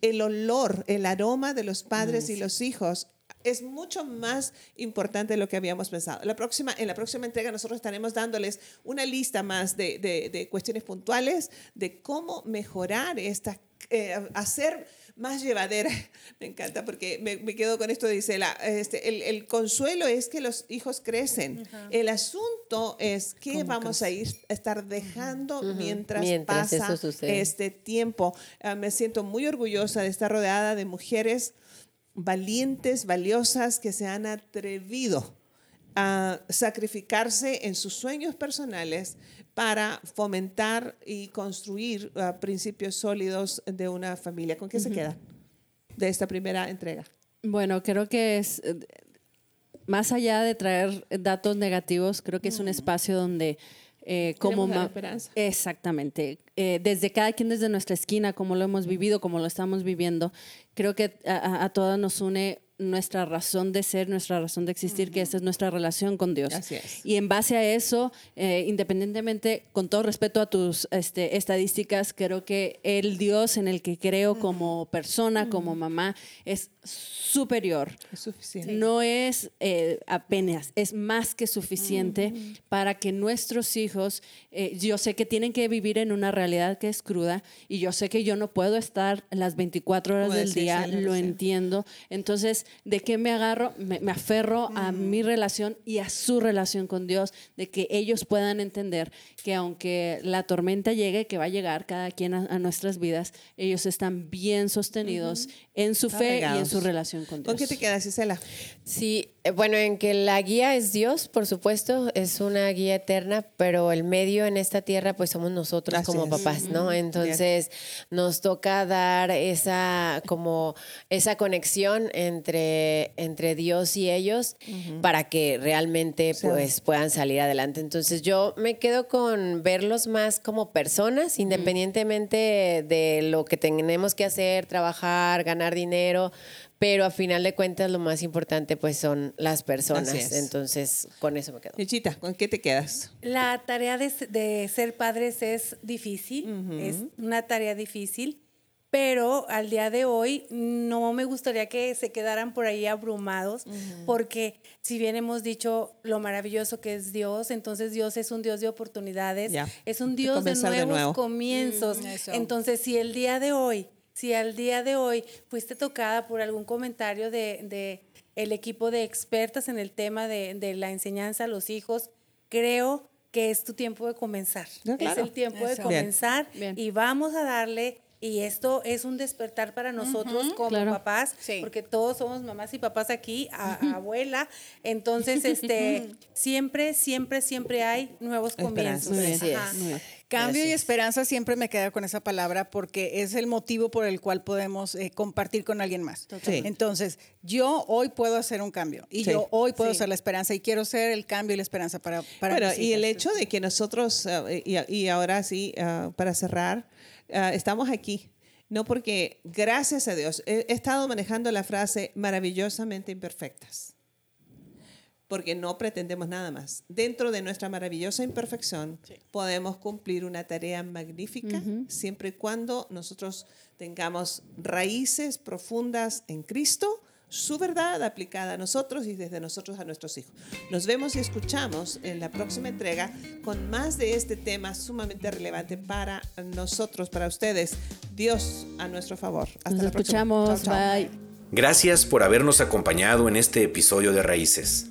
el 0.00 0.20
olor, 0.20 0.84
el 0.86 1.06
aroma 1.06 1.54
de 1.54 1.64
los 1.64 1.82
padres 1.82 2.28
y 2.30 2.36
los 2.36 2.60
hijos 2.60 3.08
es 3.44 3.62
mucho 3.62 4.04
más 4.04 4.52
importante 4.76 5.34
de 5.34 5.36
lo 5.38 5.48
que 5.48 5.56
habíamos 5.56 5.88
pensado. 5.88 6.20
La 6.24 6.36
próxima, 6.36 6.74
en 6.76 6.86
la 6.86 6.94
próxima 6.94 7.26
entrega 7.26 7.50
nosotros 7.52 7.76
estaremos 7.76 8.14
dándoles 8.14 8.60
una 8.84 9.06
lista 9.06 9.42
más 9.42 9.76
de, 9.76 9.98
de, 9.98 10.48
cuestiones 10.48 10.82
puntuales 10.82 11.50
de 11.74 12.02
cómo 12.02 12.42
mejorar 12.44 13.18
esta, 13.18 13.58
eh, 13.88 14.28
hacer 14.34 14.86
más 15.16 15.42
llevadera. 15.42 15.90
Me 16.40 16.46
encanta 16.46 16.84
porque 16.84 17.18
me, 17.22 17.36
me 17.36 17.54
quedo 17.54 17.76
con 17.76 17.90
esto, 17.90 18.06
dice, 18.06 18.38
la, 18.38 18.52
este, 18.52 19.08
el, 19.08 19.20
el, 19.22 19.46
consuelo 19.46 20.06
es 20.06 20.28
que 20.28 20.40
los 20.40 20.64
hijos 20.68 21.02
crecen. 21.04 21.68
El 21.90 22.08
asunto 22.08 22.96
es 22.98 23.34
qué 23.34 23.62
vamos 23.64 24.00
a 24.00 24.08
ir 24.08 24.28
a 24.48 24.54
estar 24.54 24.86
dejando 24.86 25.62
mientras, 25.62 26.24
pasa 26.46 26.98
este 27.20 27.70
tiempo. 27.70 28.34
Ah, 28.62 28.74
me 28.74 28.90
siento 28.90 29.22
muy 29.22 29.46
orgullosa 29.46 30.00
de 30.00 30.08
estar 30.08 30.32
rodeada 30.32 30.74
de 30.74 30.86
mujeres 30.86 31.52
valientes, 32.14 33.04
valiosas, 33.04 33.80
que 33.80 33.92
se 33.92 34.06
han 34.06 34.24
atrevido 34.24 35.36
a 35.94 36.40
sacrificarse 36.48 37.66
en 37.66 37.74
sus 37.74 37.94
sueños 37.94 38.34
personales 38.34 39.16
para 39.60 40.00
fomentar 40.14 40.96
y 41.04 41.28
construir 41.28 42.10
uh, 42.14 42.40
principios 42.40 42.94
sólidos 42.94 43.62
de 43.66 43.90
una 43.90 44.16
familia. 44.16 44.56
¿Con 44.56 44.70
qué 44.70 44.80
se 44.80 44.90
queda 44.90 45.18
de 45.98 46.08
esta 46.08 46.26
primera 46.26 46.70
entrega? 46.70 47.04
Bueno, 47.42 47.82
creo 47.82 48.08
que 48.08 48.38
es, 48.38 48.62
eh, 48.64 48.78
más 49.86 50.12
allá 50.12 50.40
de 50.40 50.54
traer 50.54 51.06
datos 51.10 51.58
negativos, 51.58 52.22
creo 52.22 52.40
que 52.40 52.48
es 52.48 52.58
un 52.58 52.68
espacio 52.68 53.14
donde 53.18 53.58
eh, 54.00 54.34
como 54.38 54.64
esperanza. 54.64 55.30
Exactamente. 55.34 56.38
Eh, 56.62 56.78
desde 56.78 57.10
cada 57.10 57.32
quien 57.32 57.48
desde 57.48 57.70
nuestra 57.70 57.94
esquina, 57.94 58.34
como 58.34 58.54
lo 58.54 58.64
hemos 58.64 58.86
vivido, 58.86 59.18
como 59.18 59.38
lo 59.38 59.46
estamos 59.46 59.82
viviendo, 59.82 60.30
creo 60.74 60.94
que 60.94 61.18
a, 61.24 61.64
a 61.64 61.70
todas 61.70 61.98
nos 61.98 62.20
une 62.20 62.58
nuestra 62.80 63.26
razón 63.26 63.72
de 63.72 63.82
ser, 63.82 64.08
nuestra 64.08 64.40
razón 64.40 64.64
de 64.64 64.72
existir, 64.72 65.10
que 65.10 65.20
esa 65.20 65.36
es 65.36 65.42
nuestra 65.42 65.70
relación 65.70 66.16
con 66.16 66.34
Dios. 66.34 66.52
Y 67.04 67.16
en 67.16 67.28
base 67.28 67.56
a 67.56 67.74
eso, 67.74 68.10
eh, 68.36 68.64
independientemente, 68.66 69.64
con 69.72 69.88
todo 69.88 70.02
respeto 70.02 70.40
a 70.40 70.46
tus 70.46 70.88
este, 70.90 71.36
estadísticas, 71.36 72.12
creo 72.12 72.44
que 72.44 72.80
el 72.82 73.18
Dios 73.18 73.58
en 73.58 73.68
el 73.68 73.82
que 73.82 73.98
creo 73.98 74.38
como 74.38 74.86
persona, 74.86 75.48
como 75.50 75.76
mamá, 75.76 76.16
es 76.44 76.70
superior. 76.82 77.92
Es 78.12 78.20
suficiente. 78.20 78.72
No 78.72 79.02
es 79.02 79.50
eh, 79.60 80.00
apenas, 80.06 80.72
es 80.74 80.94
más 80.94 81.34
que 81.34 81.46
suficiente 81.46 82.32
para 82.68 82.94
que 82.94 83.12
nuestros 83.12 83.76
hijos, 83.76 84.22
eh, 84.50 84.76
yo 84.78 84.96
sé 84.96 85.14
que 85.14 85.26
tienen 85.26 85.52
que 85.52 85.68
vivir 85.68 85.98
en 85.98 86.12
una 86.12 86.30
realidad 86.30 86.49
que 86.78 86.88
es 86.88 87.02
cruda 87.02 87.42
y 87.68 87.78
yo 87.78 87.92
sé 87.92 88.08
que 88.08 88.24
yo 88.24 88.34
no 88.36 88.52
puedo 88.52 88.76
estar 88.76 89.24
las 89.30 89.56
24 89.56 90.16
horas 90.16 90.34
del 90.34 90.52
día, 90.52 90.86
lo 90.86 91.14
entiendo. 91.14 91.84
Entonces, 92.08 92.66
¿de 92.84 93.00
qué 93.00 93.18
me 93.18 93.30
agarro? 93.30 93.72
Me, 93.78 93.98
aferro 94.10 94.70
a 94.74 94.90
mi 94.90 95.22
relación 95.22 95.76
y 95.84 95.98
a 95.98 96.08
su 96.08 96.40
relación 96.40 96.86
con 96.86 97.06
Dios, 97.06 97.32
de 97.56 97.70
que 97.70 97.86
ellos 97.90 98.24
puedan 98.24 98.60
entender 98.60 99.12
que 99.42 99.54
aunque 99.54 100.20
la 100.22 100.42
tormenta 100.42 100.92
llegue, 100.92 101.26
que 101.26 101.38
va 101.38 101.44
a 101.44 101.48
llegar 101.48 101.86
cada 101.86 102.10
quien 102.10 102.34
a, 102.34 102.58
nuestras 102.58 102.98
vidas, 102.98 103.32
ellos 103.56 103.86
están 103.86 104.28
bien 104.28 104.68
sostenidos 104.68 105.48
en 105.74 105.94
su 105.94 106.10
fe 106.10 106.40
y 106.40 106.58
en 106.58 106.66
su 106.66 106.80
relación 106.80 107.24
con 107.24 107.42
Dios. 107.42 107.46
¿Con 107.46 107.56
qué 107.56 107.66
te 107.66 107.78
quedas, 107.78 108.04
Isela? 108.04 108.38
Sí, 108.84 109.28
eh, 109.44 109.52
bueno, 109.52 109.76
en 109.76 109.96
que 109.96 110.12
la 110.12 110.40
guía 110.42 110.76
es 110.76 110.92
Dios, 110.92 111.28
por 111.28 111.46
supuesto, 111.46 112.10
es 112.14 112.40
una 112.40 112.68
guía 112.68 112.96
eterna, 112.96 113.46
pero 113.56 113.92
el 113.92 114.04
medio 114.04 114.44
en 114.44 114.56
esta 114.56 114.82
tierra, 114.82 115.16
pues 115.16 115.30
somos 115.30 115.50
nosotros 115.50 116.04
como 116.04 116.26
papás, 116.30 116.64
¿no? 116.64 116.92
Entonces 116.92 117.70
nos 118.10 118.40
toca 118.40 118.86
dar 118.86 119.30
esa 119.30 120.22
como 120.26 120.74
esa 121.08 121.36
conexión 121.36 122.08
entre, 122.14 123.12
entre 123.16 123.54
Dios 123.54 123.96
y 123.96 124.10
ellos 124.10 124.56
para 125.02 125.24
que 125.24 125.58
realmente 125.60 126.34
pues 126.40 126.80
puedan 126.80 127.10
salir 127.10 127.40
adelante. 127.40 127.80
Entonces 127.80 128.22
yo 128.22 128.54
me 128.56 128.78
quedo 128.78 129.08
con 129.08 129.62
verlos 129.62 130.06
más 130.06 130.40
como 130.40 130.72
personas, 130.72 131.38
independientemente 131.38 132.84
de 132.86 133.20
lo 133.22 133.44
que 133.44 133.56
tenemos 133.56 134.14
que 134.14 134.24
hacer, 134.24 134.66
trabajar, 134.66 135.44
ganar 135.44 135.74
dinero, 135.74 136.32
pero 136.80 137.04
a 137.04 137.10
final 137.10 137.42
de 137.42 137.54
cuentas 137.54 137.90
lo 137.90 137.98
más 137.98 138.22
importante 138.22 138.78
pues 138.78 138.96
son 138.96 139.34
las 139.36 139.62
personas. 139.62 140.32
Entonces, 140.32 141.08
con 141.18 141.36
eso 141.36 141.52
me 141.52 141.60
quedo. 141.60 141.74
Michita, 141.76 142.14
¿con 142.14 142.34
qué 142.34 142.48
te 142.48 142.62
quedas? 142.62 143.12
La 143.20 143.62
tarea 143.66 143.98
de, 143.98 144.70
ser 144.74 144.96
padres 144.96 145.42
es 145.42 145.76
difícil, 145.82 146.48
es 146.80 146.96
una 147.18 147.42
tarea 147.42 147.74
difícil, 147.74 148.40
pero 148.88 149.46
al 149.50 149.68
día 149.68 149.90
de 149.90 150.06
hoy 150.06 150.46
no 150.48 151.12
me 151.12 151.26
gustaría 151.26 151.68
que 151.68 151.94
se 151.94 152.12
quedaran 152.12 152.54
por 152.54 152.64
ahí 152.64 152.86
abrumados, 152.86 153.64
porque 154.06 154.58
si 154.80 154.98
bien 154.98 155.16
hemos 155.16 155.42
dicho 155.42 155.92
lo 156.02 156.18
maravilloso 156.18 156.80
que 156.80 156.94
es 156.94 157.12
Dios, 157.12 157.50
entonces 157.50 157.92
Dios 157.92 158.16
es 158.16 158.30
un 158.30 158.40
Dios 158.40 158.60
de 158.60 158.68
oportunidades, 158.68 159.52
es 159.84 160.00
un 160.00 160.16
Dios 160.16 160.44
de, 160.44 160.54
nuevos 160.86 161.14
comienzos. 161.14 161.98
Mm, 161.98 162.32
entonces, 162.32 162.80
si 162.80 162.96
el 162.96 163.12
día 163.12 163.38
de 163.38 163.52
hoy 163.52 163.86
si 164.12 164.34
al 164.34 164.56
día 164.56 164.82
de 164.82 164.96
hoy 164.96 165.24
fuiste 165.48 165.74
tocada 165.76 166.26
por 166.26 166.40
algún 166.40 166.64
comentario 166.64 167.30
de, 167.30 168.00
el 168.36 168.52
equipo 168.52 168.90
de 168.90 169.04
expertas 169.04 169.68
en 169.68 169.78
el 169.78 169.90
tema 169.90 170.28
de, 170.28 170.74
la 170.76 170.90
enseñanza 170.90 171.44
a 171.44 171.46
los 171.46 171.70
hijos, 171.70 172.10
creo 172.48 173.08
que 173.30 173.50
es 173.50 173.64
tu 173.64 173.74
tiempo 173.74 174.06
de 174.06 174.14
comenzar. 174.14 174.68
Es 174.98 175.18
el 175.18 175.30
tiempo 175.30 175.66
de 175.66 175.76
comenzar 175.76 176.48
y 176.54 176.90
vamos 176.90 177.34
a 177.34 177.44
darle 177.44 178.00
y 178.22 178.40
esto 178.40 178.82
es 178.84 179.06
un 179.06 179.16
despertar 179.16 179.72
para 179.72 179.92
nosotros 179.92 180.52
como 180.54 180.84
papás, 180.84 181.34
porque 181.60 181.82
todos 181.82 182.18
somos 182.18 182.42
mamás 182.42 182.74
y 182.74 182.78
papás 182.78 183.08
aquí, 183.08 183.48
abuela. 183.94 184.46
Entonces, 184.82 185.44
este, 185.46 186.10
siempre, 186.34 186.92
siempre, 186.92 187.40
siempre 187.40 187.82
hay 187.82 188.14
nuevos 188.20 188.56
comienzos. 188.56 189.16
Cambio 190.30 190.64
y 190.64 190.72
esperanza 190.72 191.24
siempre 191.24 191.56
me 191.56 191.68
queda 191.68 191.90
con 191.90 192.04
esa 192.04 192.20
palabra 192.20 192.70
porque 192.70 193.22
es 193.22 193.34
el 193.34 193.46
motivo 193.46 193.90
por 193.90 194.06
el 194.06 194.20
cual 194.20 194.42
podemos 194.42 194.94
eh, 194.94 195.10
compartir 195.10 195.64
con 195.64 195.80
alguien 195.80 196.02
más. 196.02 196.28
Entonces, 196.46 197.18
yo 197.42 197.84
hoy 197.88 198.08
puedo 198.08 198.36
hacer 198.36 198.62
un 198.62 198.70
cambio 198.70 199.06
y 199.10 199.24
yo 199.24 199.48
hoy 199.50 199.72
puedo 199.72 199.92
ser 199.92 200.08
la 200.08 200.14
esperanza 200.14 200.54
y 200.54 200.60
quiero 200.60 200.84
ser 200.84 201.12
el 201.12 201.26
cambio 201.26 201.54
y 201.54 201.56
la 201.56 201.62
esperanza 201.62 201.98
para, 201.98 202.22
para 202.38 202.54
Bueno, 202.54 202.72
y 202.78 202.92
el 202.92 203.04
hecho 203.04 203.30
de 203.34 203.46
que 203.46 203.60
nosotros, 203.60 204.26
eh, 204.26 204.86
y, 204.88 205.08
ahora 205.08 205.42
sí, 205.42 205.74
ah, 205.78 206.10
para 206.16 206.34
cerrar, 206.34 206.86
Ah, 207.32 207.52
estamos 207.54 207.88
aquí. 207.90 208.30
No 208.68 208.84
porque, 208.84 209.40
gracias 209.44 210.06
a 210.06 210.14
Dios, 210.14 210.42
he, 210.46 210.66
estado 210.68 211.08
manejando 211.08 211.50
la 211.50 211.64
frase 211.64 212.12
maravillosamente 212.14 213.10
imperfectas. 213.10 213.94
Porque 215.30 215.54
no 215.54 215.78
pretendemos 215.78 216.26
nada 216.26 216.50
más. 216.50 216.82
Dentro 216.88 217.30
de 217.30 217.40
nuestra 217.40 217.68
maravillosa 217.68 218.24
imperfección 218.24 218.98
podemos 219.30 219.76
cumplir 219.76 220.24
una 220.24 220.42
tarea 220.42 220.82
magnífica 220.82 221.62
siempre 221.86 222.30
y 222.30 222.32
cuando 222.32 222.88
nosotros 222.90 223.46
tengamos 223.76 224.42
raíces 224.58 225.38
profundas 225.38 226.24
en 226.26 226.42
Cristo 226.42 227.00
su 227.28 227.58
verdad 227.58 228.02
aplicada 228.02 228.54
a 228.54 228.56
nosotros 228.58 229.06
y 229.06 229.14
desde 229.14 229.38
nosotros 229.38 229.78
a 229.78 229.84
nuestros 229.84 230.18
hijos. 230.18 230.32
Nos 230.72 230.86
vemos 230.86 231.14
y 231.14 231.20
escuchamos 231.20 232.00
en 232.02 232.18
la 232.18 232.30
próxima 232.30 232.68
entrega 232.68 233.12
con 233.44 233.70
más 233.70 233.98
de 233.98 234.14
este 234.14 234.36
tema 234.36 234.74
sumamente 234.74 235.30
relevante 235.30 235.78
para 235.78 236.22
nosotros, 236.56 237.08
para 237.08 237.28
ustedes. 237.28 237.74
Dios 238.16 238.66
a 238.78 238.88
nuestro 238.88 239.16
favor. 239.16 239.48
Hasta 239.58 239.70
Nos 239.70 239.84
escuchamos. 239.84 240.64
Bye. 240.64 241.08
Gracias 241.52 242.04
por 242.04 242.24
habernos 242.24 242.60
acompañado 242.60 243.28
en 243.28 243.36
este 243.36 243.62
episodio 243.62 244.12
de 244.12 244.22
Raíces. 244.22 244.90